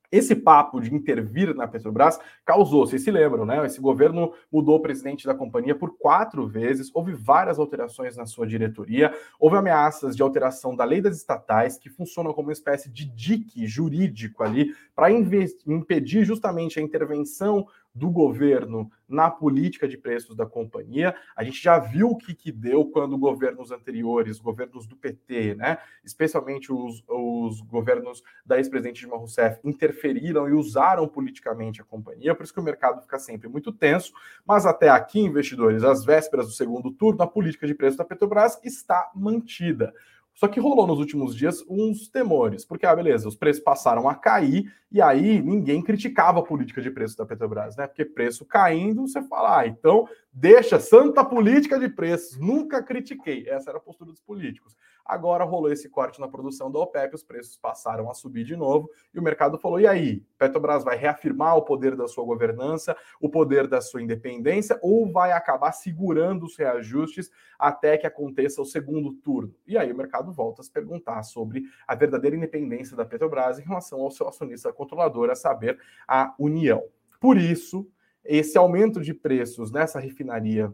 Esse 0.09 0.35
papo 0.35 0.79
de 0.79 0.93
intervir 0.93 1.53
na 1.53 1.67
Petrobras 1.67 2.17
causou, 2.45 2.87
vocês 2.87 3.03
se 3.03 3.11
lembram, 3.11 3.45
né? 3.45 3.65
Esse 3.65 3.81
governo 3.81 4.31
mudou 4.49 4.77
o 4.77 4.81
presidente 4.81 5.25
da 5.25 5.35
companhia 5.35 5.75
por 5.75 5.97
quatro 5.97 6.47
vezes, 6.47 6.89
houve 6.93 7.11
várias 7.11 7.59
alterações 7.59 8.15
na 8.15 8.25
sua 8.25 8.47
diretoria, 8.47 9.13
houve 9.37 9.57
ameaças 9.57 10.15
de 10.15 10.23
alteração 10.23 10.73
da 10.73 10.85
lei 10.85 11.01
das 11.01 11.17
estatais, 11.17 11.77
que 11.77 11.89
funcionam 11.89 12.31
como 12.31 12.47
uma 12.47 12.53
espécie 12.53 12.89
de 12.89 13.03
dique 13.03 13.67
jurídico 13.67 14.43
ali, 14.43 14.73
para 14.95 15.11
impedir 15.11 16.23
justamente 16.23 16.79
a 16.79 16.81
intervenção 16.81 17.67
do 17.97 18.09
governo 18.09 18.91
na 19.07 19.31
política 19.31 19.87
de 19.87 19.97
preços 19.97 20.35
da 20.35 20.45
companhia. 20.45 21.15
A 21.35 21.43
gente 21.43 21.61
já 21.61 21.79
viu 21.79 22.09
o 22.09 22.17
que, 22.17 22.35
que 22.35 22.51
deu 22.51 22.85
quando 22.85 23.17
governos 23.17 23.71
anteriores, 23.71 24.39
governos 24.39 24.85
do 24.85 24.95
PT, 24.95 25.55
né, 25.55 25.77
especialmente 26.03 26.71
os, 26.71 27.03
os 27.07 27.61
governos 27.61 28.21
da 28.45 28.57
ex-presidente 28.57 28.99
Dilma 28.99 29.17
Rousseff, 29.17 29.59
interferiram 29.63 30.47
e 30.47 30.53
usaram 30.53 31.07
politicamente 31.07 31.81
a 31.81 31.85
companhia, 31.85 32.35
por 32.35 32.43
isso 32.43 32.53
que 32.53 32.59
o 32.59 32.63
mercado 32.63 33.01
fica 33.01 33.17
sempre 33.17 33.47
muito 33.47 33.71
tenso. 33.71 34.13
Mas 34.45 34.65
até 34.65 34.89
aqui, 34.89 35.19
investidores, 35.19 35.83
às 35.83 36.05
vésperas 36.05 36.47
do 36.47 36.53
segundo 36.53 36.91
turno, 36.91 37.23
a 37.23 37.27
política 37.27 37.65
de 37.65 37.73
preços 37.73 37.97
da 37.97 38.05
Petrobras 38.05 38.59
está 38.63 39.11
mantida. 39.15 39.93
Só 40.37 40.47
que 40.47 40.59
rolou 40.59 40.85
nos 40.85 40.99
últimos 40.99 41.35
dias 41.35 41.65
uns 41.67 42.07
temores, 42.09 42.63
porque, 42.63 42.85
ah, 42.85 42.95
beleza, 42.95 43.27
os 43.27 43.35
preços 43.35 43.63
passaram 43.63 44.07
a 44.07 44.13
cair, 44.13 44.71
e 44.91 45.01
aí 45.01 45.41
ninguém 45.41 45.81
criticava 45.81 46.41
a 46.41 46.43
política 46.43 46.79
de 46.79 46.91
preço 46.91 47.17
da 47.17 47.25
Petrobras, 47.25 47.75
né? 47.75 47.87
Porque 47.87 48.05
preço 48.05 48.45
caindo, 48.45 49.07
você 49.07 49.19
fala, 49.23 49.61
ah, 49.61 49.67
então 49.67 50.07
deixa 50.31 50.79
santa 50.79 51.25
política 51.25 51.79
de 51.79 51.89
preços. 51.89 52.37
Nunca 52.37 52.83
critiquei. 52.83 53.49
Essa 53.49 53.71
era 53.71 53.79
a 53.79 53.81
postura 53.81 54.11
dos 54.11 54.21
políticos. 54.21 54.77
Agora 55.07 55.45
rolou 55.45 55.71
esse 55.71 55.87
corte 55.89 56.19
na 56.19 56.27
produção 56.27 56.69
da 56.69 56.79
OPEP, 56.79 57.15
os 57.15 57.23
preços 57.23 57.57
passaram 57.57 58.11
a 58.11 58.13
subir 58.13 58.43
de 58.43 58.55
novo 58.55 58.89
e 59.13 59.19
o 59.19 59.23
mercado 59.23 59.57
falou: 59.57 59.79
e 59.79 59.87
aí? 59.87 60.23
Petrobras 60.37 60.83
vai 60.83 60.97
reafirmar 60.97 61.55
o 61.55 61.61
poder 61.61 61.95
da 61.95 62.07
sua 62.07 62.25
governança, 62.25 62.95
o 63.21 63.29
poder 63.29 63.67
da 63.67 63.79
sua 63.79 64.01
independência, 64.01 64.77
ou 64.81 65.09
vai 65.09 65.31
acabar 65.31 65.71
segurando 65.71 66.45
os 66.45 66.57
reajustes 66.57 67.31
até 67.57 67.97
que 67.97 68.05
aconteça 68.05 68.61
o 68.61 68.65
segundo 68.65 69.13
turno? 69.13 69.55
E 69.65 69.77
aí 69.77 69.91
o 69.91 69.97
mercado 69.97 70.33
volta 70.33 70.61
a 70.61 70.65
se 70.65 70.71
perguntar 70.71 71.23
sobre 71.23 71.63
a 71.87 71.95
verdadeira 71.95 72.35
independência 72.35 72.97
da 72.97 73.05
Petrobras 73.05 73.59
em 73.59 73.63
relação 73.63 74.01
ao 74.01 74.11
seu 74.11 74.27
acionista 74.27 74.73
controlador, 74.73 75.29
a 75.29 75.35
saber, 75.35 75.79
a 76.07 76.35
União. 76.37 76.83
Por 77.19 77.37
isso, 77.37 77.87
esse 78.23 78.57
aumento 78.57 79.01
de 79.01 79.13
preços 79.13 79.71
nessa 79.71 79.99
refinaria 79.99 80.73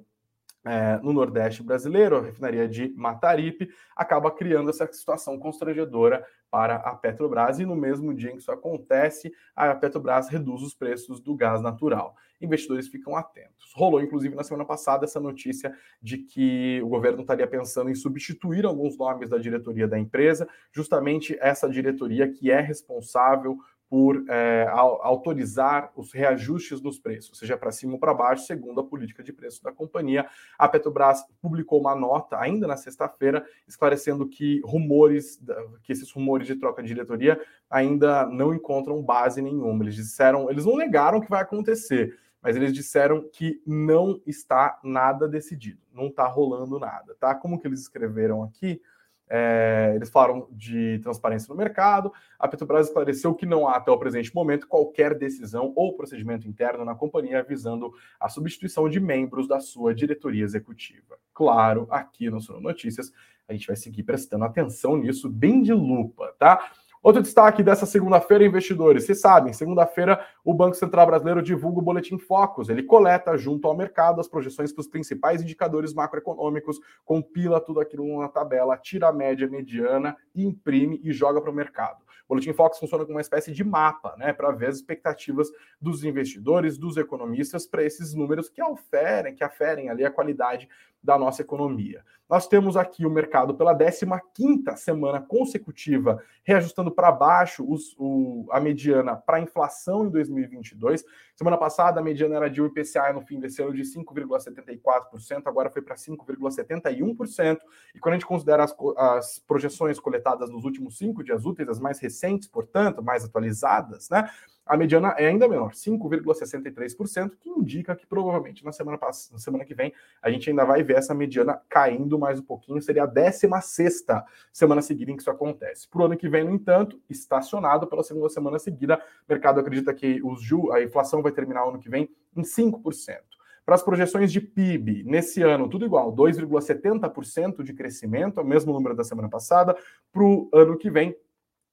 é, 0.66 0.98
no 1.04 1.12
Nordeste 1.12 1.62
brasileiro, 1.62 2.18
a 2.18 2.22
refinaria 2.22 2.68
de 2.68 2.94
Mataripe, 2.96 3.70
acaba 3.96 4.32
criando 4.32 4.70
essa 4.70 4.92
situação 4.92 5.38
constrangedora 5.38 6.26
para 6.50 6.76
a 6.76 6.96
Petrobras 6.96 7.60
e 7.60 7.66
no 7.66 7.76
mesmo 7.76 8.14
dia 8.14 8.30
em 8.30 8.34
que 8.34 8.42
isso 8.42 8.52
acontece, 8.52 9.34
a 9.56 9.74
Petrobras 9.74 10.30
reduz 10.30 10.62
os 10.62 10.74
preços 10.74 11.20
do 11.20 11.36
gás 11.36 11.62
natural. 11.62 12.16
Investidores 12.40 12.88
ficam 12.88 13.16
atentos. 13.16 13.74
Rolou, 13.76 14.02
inclusive, 14.02 14.36
na 14.36 14.44
semana 14.44 14.64
passada 14.64 15.06
essa 15.06 15.20
notícia 15.20 15.74
de 16.02 16.20
que 16.20 16.80
o 16.84 16.90
governo 16.90 17.22
estaria 17.22 17.48
pensando 17.48 17.90
em 17.90 17.96
substituir 17.96 18.66
alguns 18.66 18.98
nomes 18.98 19.30
da 19.30 19.38
diretoria 19.38 19.88
da 19.88 19.98
empresa, 19.98 20.48
justamente 20.72 21.36
essa 21.42 21.68
diretoria 21.68 22.32
que 22.32 22.52
é 22.52 22.60
responsável 22.60 23.58
por 23.94 24.26
é, 24.28 24.66
autorizar 24.72 25.92
os 25.96 26.12
reajustes 26.12 26.82
dos 26.82 26.98
preços, 26.98 27.38
seja 27.38 27.56
para 27.56 27.72
cima 27.72 27.94
ou 27.94 28.00
para 28.00 28.12
baixo, 28.12 28.48
segundo 28.48 28.80
a 28.80 28.84
política 28.84 29.22
de 29.22 29.32
preço 29.32 29.62
da 29.62 29.72
companhia. 29.72 30.26
A 30.58 30.68
Petrobras 30.68 31.24
publicou 31.40 31.80
uma 31.80 31.96
nota 31.96 32.40
ainda 32.40 32.66
na 32.66 32.76
sexta-feira, 32.76 33.46
esclarecendo 33.68 34.28
que 34.28 34.62
rumores, 34.66 35.40
que 35.84 35.92
esses 35.92 36.12
rumores 36.12 36.48
de 36.48 36.56
troca 36.56 36.82
de 36.82 36.88
diretoria 36.88 37.40
ainda 37.70 38.26
não 38.26 38.52
encontram 38.52 39.00
base 39.00 39.44
nenhuma. 39.44 39.84
Eles 39.84 39.94
disseram, 39.94 40.50
eles 40.50 40.66
não 40.66 40.76
negaram 40.76 41.22
que 41.22 41.30
vai 41.30 41.44
acontecer, 41.44 42.18
mas 42.42 42.56
eles 42.56 42.74
disseram 42.74 43.30
que 43.32 43.62
não 43.64 44.20
está 44.26 44.80
nada 44.84 45.28
decidido, 45.28 45.84
não 45.94 46.08
está 46.08 46.26
rolando 46.26 46.80
nada, 46.80 47.16
tá? 47.20 47.36
Como 47.36 47.60
que 47.60 47.68
eles 47.68 47.82
escreveram 47.82 48.42
aqui? 48.42 48.82
É, 49.30 49.94
eles 49.96 50.10
falaram 50.10 50.48
de 50.52 51.00
transparência 51.00 51.48
no 51.50 51.56
mercado. 51.56 52.12
A 52.38 52.48
Petrobras 52.48 52.88
esclareceu 52.88 53.34
que 53.34 53.46
não 53.46 53.68
há, 53.68 53.78
até 53.78 53.92
o 53.92 53.98
presente 53.98 54.34
momento, 54.34 54.68
qualquer 54.68 55.18
decisão 55.18 55.74
ou 55.76 55.96
procedimento 55.96 56.48
interno 56.48 56.86
na 56.86 56.94
companhia 56.94 57.44
visando 57.44 57.94
a 58.20 58.30
substituição 58.30 58.88
de 58.88 59.00
membros 59.00 59.48
da 59.48 59.60
sua 59.60 59.94
diretoria 59.94 60.44
executiva. 60.44 61.18
Claro, 61.34 61.88
aqui 61.90 62.30
no 62.30 62.40
Sono 62.42 62.62
Notícias, 62.62 63.12
a 63.48 63.54
gente 63.54 63.68
vai 63.68 63.76
seguir 63.76 64.04
prestando 64.04 64.46
atenção 64.46 64.98
nisso, 64.98 65.30
bem 65.30 65.62
de 65.62 65.74
lupa, 65.74 66.34
tá? 66.38 66.72
Outro 67.04 67.22
destaque 67.22 67.62
dessa 67.62 67.86
segunda-feira, 67.86 68.46
investidores. 68.46 69.04
Vocês 69.04 69.20
sabem, 69.20 69.52
segunda-feira 69.52 70.26
o 70.42 70.54
Banco 70.54 70.78
Central 70.78 71.06
Brasileiro 71.06 71.42
divulga 71.42 71.80
o 71.80 71.82
Boletim 71.82 72.18
Focus. 72.18 72.70
Ele 72.70 72.82
coleta 72.82 73.36
junto 73.36 73.68
ao 73.68 73.76
mercado 73.76 74.22
as 74.22 74.28
projeções 74.30 74.72
para 74.72 74.80
os 74.80 74.88
principais 74.88 75.42
indicadores 75.42 75.94
macroeconômicos, 75.94 76.80
compila 77.04 77.60
tudo 77.60 77.82
aquilo 77.82 78.08
numa 78.08 78.30
tabela, 78.30 78.78
tira 78.78 79.10
a 79.10 79.12
média 79.12 79.50
mediana, 79.50 80.16
imprime 80.34 81.02
e 81.04 81.12
joga 81.12 81.42
para 81.42 81.52
o 81.52 81.54
mercado. 81.54 82.02
O 82.24 82.30
Boletim 82.30 82.54
Focus 82.54 82.80
funciona 82.80 83.04
como 83.04 83.18
uma 83.18 83.22
espécie 83.22 83.52
de 83.52 83.66
mapa, 83.66 84.16
né, 84.18 84.32
para 84.32 84.50
ver 84.52 84.68
as 84.68 84.78
expectativas 84.78 85.50
dos 85.82 86.06
investidores, 86.06 86.78
dos 86.78 86.96
economistas 86.96 87.68
para 87.68 87.84
esses 87.84 88.14
números 88.14 88.48
que 88.48 88.62
aferem, 88.62 89.36
que 89.36 89.44
aferem 89.44 89.90
ali 89.90 90.06
a 90.06 90.10
qualidade 90.10 90.70
da 91.04 91.18
nossa 91.18 91.42
economia. 91.42 92.04
Nós 92.30 92.48
temos 92.48 92.78
aqui 92.78 93.06
o 93.06 93.12
mercado 93.12 93.54
pela 93.54 93.78
15ª 93.78 94.76
semana 94.78 95.22
consecutiva 95.22 96.24
reajustando 96.44 96.90
para 96.90 97.12
baixo 97.12 97.64
os, 97.70 97.94
o, 97.98 98.48
a 98.50 98.60
mediana 98.60 99.16
para 99.16 99.38
a 99.38 99.40
inflação 99.42 100.06
em 100.06 100.10
2022. 100.10 101.04
Semana 101.36 101.58
passada 101.58 102.00
a 102.00 102.04
mediana 102.04 102.38
era 102.38 102.50
de 102.50 102.62
um 102.62 102.66
IPCA 102.66 103.14
no 103.14 103.22
fim 103.22 103.40
desse 103.40 103.62
ano 103.62 103.74
de 103.74 103.84
5,74%, 103.84 105.44
agora 105.46 105.70
foi 105.70 105.82
para 105.82 105.96
5,71%. 105.96 107.60
E 107.94 108.00
quando 108.00 108.14
a 108.14 108.18
gente 108.18 108.26
considera 108.26 108.64
as, 108.64 108.76
as 108.98 109.40
projeções 109.40 110.00
coletadas 110.00 110.50
nos 110.50 110.64
últimos 110.64 110.98
cinco 110.98 111.24
dias 111.24 111.46
úteis, 111.46 111.70
as 111.70 111.80
mais 111.80 112.00
recentes, 112.00 112.48
portanto, 112.48 113.04
mais 113.04 113.24
atualizadas, 113.24 114.10
né? 114.10 114.30
A 114.66 114.78
mediana 114.78 115.10
é 115.18 115.28
ainda 115.28 115.48
menor, 115.48 115.72
5,63%, 115.72 117.32
que 117.40 117.50
indica 117.50 117.96
que 117.96 118.08
provavelmente 118.08 118.64
na 118.64 118.72
semana, 118.72 118.98
na 119.02 119.38
semana 119.38 119.66
que 119.66 119.74
vem 119.74 119.94
a 120.22 120.32
gente 120.32 120.50
ainda 120.50 120.64
vai 120.64 120.82
ver 120.84 120.98
essa 120.98 121.14
mediana 121.14 121.62
caindo 121.68 122.18
mais 122.18 122.40
um 122.40 122.44
pouquinho, 122.44 122.82
seria 122.82 123.04
a 123.04 123.06
16 123.06 124.06
semana 124.52 124.82
seguida 124.82 125.12
em 125.12 125.16
que 125.16 125.22
isso 125.22 125.32
acontece. 125.32 125.88
Para 125.88 126.02
o 126.02 126.06
ano 126.06 126.18
que 126.18 126.30
vem, 126.30 126.44
no 126.44 126.52
entanto, 126.52 127.00
estacionado 127.10 127.88
pela 127.88 128.04
segunda 128.04 128.30
semana 128.30 128.58
seguida, 128.58 128.98
o 128.98 129.32
mercado 129.32 129.60
acredita 129.60 129.94
que 129.94 130.22
os 130.24 130.42
ju 130.42 130.72
a 130.72 130.82
inflação 130.82 131.22
vai 131.22 131.32
terminar 131.32 131.66
o 131.66 131.70
ano 131.70 131.80
que 131.80 131.90
vem 131.90 132.10
em 132.36 132.42
5%. 132.42 133.18
Para 133.66 133.76
as 133.76 133.84
projeções 133.84 134.32
de 134.32 134.42
PIB, 134.42 135.04
nesse 135.06 135.42
ano, 135.42 135.70
tudo 135.70 135.86
igual, 135.86 136.14
2,70% 136.14 137.64
de 137.64 137.74
crescimento, 137.74 138.40
é 138.40 138.44
o 138.44 138.46
mesmo 138.46 138.74
número 138.74 138.94
da 138.94 139.06
semana 139.06 139.30
passada. 139.30 139.76
Para 140.12 140.24
o 140.24 140.50
ano 140.54 140.78
que 140.78 140.90
vem, 140.90 141.16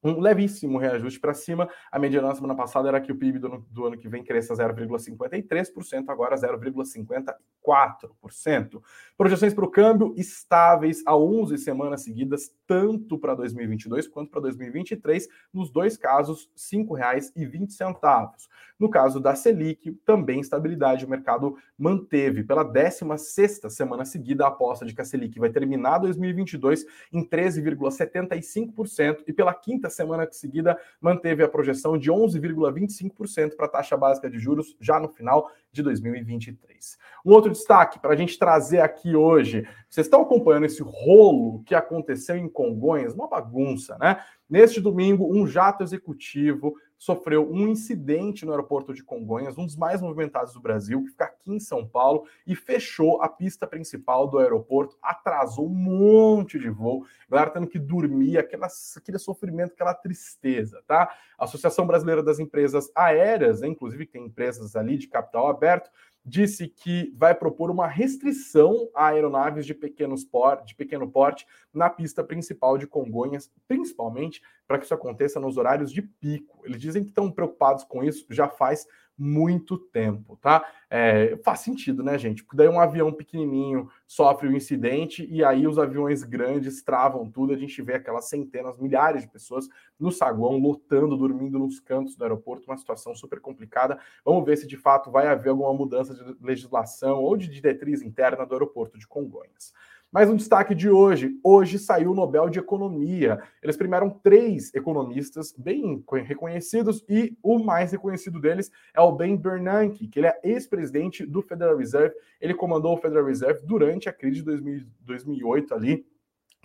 um 0.03 0.19
levíssimo 0.19 0.79
reajuste 0.79 1.21
para 1.21 1.35
cima. 1.35 1.69
A 1.91 1.99
mediana 1.99 2.29
na 2.29 2.35
semana 2.35 2.55
passada 2.55 2.89
era 2.89 3.01
que 3.01 3.13
o 3.13 3.17
PIB 3.17 3.39
do 3.39 3.47
ano, 3.47 3.67
do 3.71 3.87
ano 3.87 3.99
que 3.99 4.09
vem 4.09 4.25
cresça 4.25 4.55
0,53%, 4.55 6.09
agora 6.09 6.37
0,54%. 6.37 8.83
Projeções 9.17 9.53
para 9.53 9.65
o 9.65 9.71
câmbio 9.71 10.15
estáveis 10.17 11.03
a 11.07 11.17
11 11.17 11.59
semanas 11.59 12.03
seguidas, 12.03 12.55
tanto 12.67 13.19
para 13.19 13.35
2022 13.35 14.09
quanto 14.09 14.31
para 14.31 14.41
2023, 14.41 15.29
nos 15.53 15.71
dois 15.71 15.97
casos, 15.97 16.51
R$ 16.73 16.85
5,20. 16.85 18.49
No 18.79 18.89
caso 18.89 19.21
da 19.21 19.35
Selic, 19.35 19.93
também 20.07 20.41
estabilidade, 20.41 21.05
o 21.05 21.09
mercado 21.09 21.55
manteve 21.77 22.43
pela 22.43 22.65
16ª 22.65 23.69
semana 23.69 24.07
seguida 24.07 24.47
a 24.47 24.49
aposta 24.49 24.87
de 24.87 24.95
que 24.95 25.03
a 25.03 25.05
Selic 25.05 25.39
vai 25.39 25.51
terminar 25.51 25.99
2022 25.99 26.87
em 27.13 27.23
13,75% 27.23 29.25
e 29.27 29.35
pela 29.35 29.53
quinta 29.53 29.90
semana 29.91 30.27
seguida 30.31 30.79
manteve 31.01 31.43
a 31.43 31.49
projeção 31.49 31.99
de 31.99 32.11
11,25% 32.11 33.57
para 33.57 33.67
a 33.67 33.69
taxa 33.69 33.97
básica 33.97 34.31
de 34.31 34.39
juros 34.39 34.77
já 34.81 34.99
no 34.99 35.09
final 35.09 35.51
de 35.73 35.83
2023. 35.83 36.99
Um 37.25 37.33
outro 37.33 37.51
destaque 37.51 37.99
para 37.99 38.13
a 38.13 38.17
gente 38.17 38.39
trazer 38.39 38.81
aqui 38.81 39.15
hoje: 39.15 39.67
vocês 39.89 40.07
estão 40.07 40.23
acompanhando 40.23 40.67
esse 40.67 40.83
rolo 40.83 41.63
que 41.65 41.75
aconteceu 41.75 42.37
em 42.37 42.49
Congonhas, 42.49 43.15
uma 43.15 43.29
bagunça, 43.29 43.97
né? 43.99 44.23
Neste 44.49 44.81
domingo, 44.81 45.33
um 45.33 45.47
jato 45.47 45.85
executivo 45.85 46.75
sofreu 47.01 47.51
um 47.51 47.67
incidente 47.67 48.45
no 48.45 48.53
aeroporto 48.53 48.93
de 48.93 49.03
Congonhas, 49.03 49.57
um 49.57 49.65
dos 49.65 49.75
mais 49.75 50.03
movimentados 50.03 50.53
do 50.53 50.61
Brasil, 50.61 51.03
que 51.03 51.09
fica 51.09 51.25
aqui 51.25 51.51
em 51.51 51.59
São 51.59 51.87
Paulo, 51.87 52.27
e 52.47 52.55
fechou 52.55 53.23
a 53.23 53.29
pista 53.29 53.67
principal 53.67 54.29
do 54.29 54.39
aeroporto, 54.39 54.99
atrasou 55.01 55.67
um 55.67 55.75
monte 55.75 56.59
de 56.59 56.69
voo, 56.69 57.07
galera 57.29 57.49
tendo 57.49 57.67
que 57.67 57.79
dormir, 57.79 58.37
aquela, 58.37 58.69
aquele 58.95 59.19
sofrimento, 59.19 59.73
aquela 59.73 59.95
tristeza, 59.95 60.83
tá? 60.87 61.11
A 61.39 61.45
Associação 61.45 61.87
Brasileira 61.87 62.23
das 62.23 62.39
Empresas 62.39 62.93
Aéreas, 62.95 63.63
né, 63.63 63.69
inclusive 63.69 64.05
tem 64.05 64.27
empresas 64.27 64.77
ali 64.77 64.99
de 64.99 65.09
capital 65.09 65.49
aberto, 65.49 65.91
disse 66.31 66.69
que 66.69 67.13
vai 67.17 67.35
propor 67.35 67.71
uma 67.71 67.89
restrição 67.89 68.89
a 68.95 69.09
aeronaves 69.09 69.67
de, 69.67 69.75
pequenos 69.75 70.25
por, 70.25 70.63
de 70.65 70.77
pequeno 70.77 71.11
porte 71.11 71.45
na 71.75 71.91
pista 71.91 72.23
principal 72.23 72.79
de 72.79 72.87
Congonhas, 72.87 73.51
principalmente 73.67 74.41
para 74.67 74.79
que 74.79 74.85
isso 74.85 74.95
aconteça 74.95 75.41
nos 75.41 75.57
horários 75.57 75.93
de 75.93 76.03
pico. 76.03 76.63
Eles 76.65 76.81
dizem 76.81 77.03
que 77.03 77.09
estão 77.09 77.33
preocupados 77.33 77.83
com 77.83 78.05
isso 78.05 78.25
já 78.31 78.49
faz 78.49 78.87
muito 79.21 79.77
tempo, 79.77 80.39
tá? 80.41 80.67
É, 80.89 81.37
faz 81.45 81.61
sentido, 81.61 82.03
né, 82.03 82.17
gente? 82.17 82.43
Porque 82.43 82.57
daí 82.57 82.69
um 82.69 82.81
avião 82.81 83.13
pequenininho 83.13 83.91
sofre 84.07 84.49
um 84.49 84.57
incidente 84.57 85.27
e 85.31 85.45
aí 85.45 85.67
os 85.67 85.79
aviões 85.79 86.23
grandes 86.23 86.83
travam 86.83 87.31
tudo, 87.31 87.53
a 87.53 87.57
gente 87.57 87.83
vê 87.83 87.95
aquelas 87.95 88.31
centenas, 88.31 88.79
milhares 88.79 89.21
de 89.21 89.29
pessoas 89.29 89.69
no 89.99 90.11
saguão, 90.11 90.57
lotando, 90.57 91.19
dormindo 91.19 91.59
nos 91.59 91.79
cantos 91.79 92.17
do 92.17 92.25
aeroporto, 92.25 92.71
uma 92.71 92.79
situação 92.79 93.15
super 93.15 93.41
complicada. 93.41 93.99
Vamos 94.25 94.43
ver 94.47 94.57
se 94.57 94.67
de 94.67 94.79
fato 94.79 95.11
vai 95.11 95.27
haver 95.27 95.51
alguma 95.51 95.75
mudança 95.75 96.15
de 96.15 96.37
legislação 96.41 97.19
ou 97.23 97.37
de 97.37 97.47
diretriz 97.47 98.01
interna 98.01 98.47
do 98.47 98.55
aeroporto 98.55 98.99
de 98.99 99.07
Congonhas. 99.07 99.75
Mais 100.13 100.29
um 100.29 100.35
destaque 100.35 100.75
de 100.75 100.91
hoje. 100.91 101.39
Hoje 101.41 101.79
saiu 101.79 102.11
o 102.11 102.15
Nobel 102.15 102.49
de 102.49 102.59
Economia. 102.59 103.41
Eles 103.63 103.77
premiaram 103.77 104.11
três 104.11 104.75
economistas 104.75 105.55
bem 105.57 106.03
reconhecidos 106.25 107.05
e 107.09 107.39
o 107.41 107.61
mais 107.61 107.93
reconhecido 107.93 108.41
deles 108.41 108.73
é 108.93 109.01
o 109.01 109.13
Ben 109.13 109.37
Bernanke, 109.37 110.09
que 110.09 110.19
ele 110.19 110.27
é 110.27 110.41
ex-presidente 110.43 111.25
do 111.25 111.41
Federal 111.41 111.77
Reserve. 111.77 112.13
Ele 112.41 112.55
comandou 112.55 112.95
o 112.95 112.97
Federal 112.97 113.25
Reserve 113.25 113.61
durante 113.65 114.09
a 114.09 114.13
crise 114.13 114.39
de 114.39 114.47
2000, 114.47 114.85
2008 115.03 115.75
ali, 115.75 116.05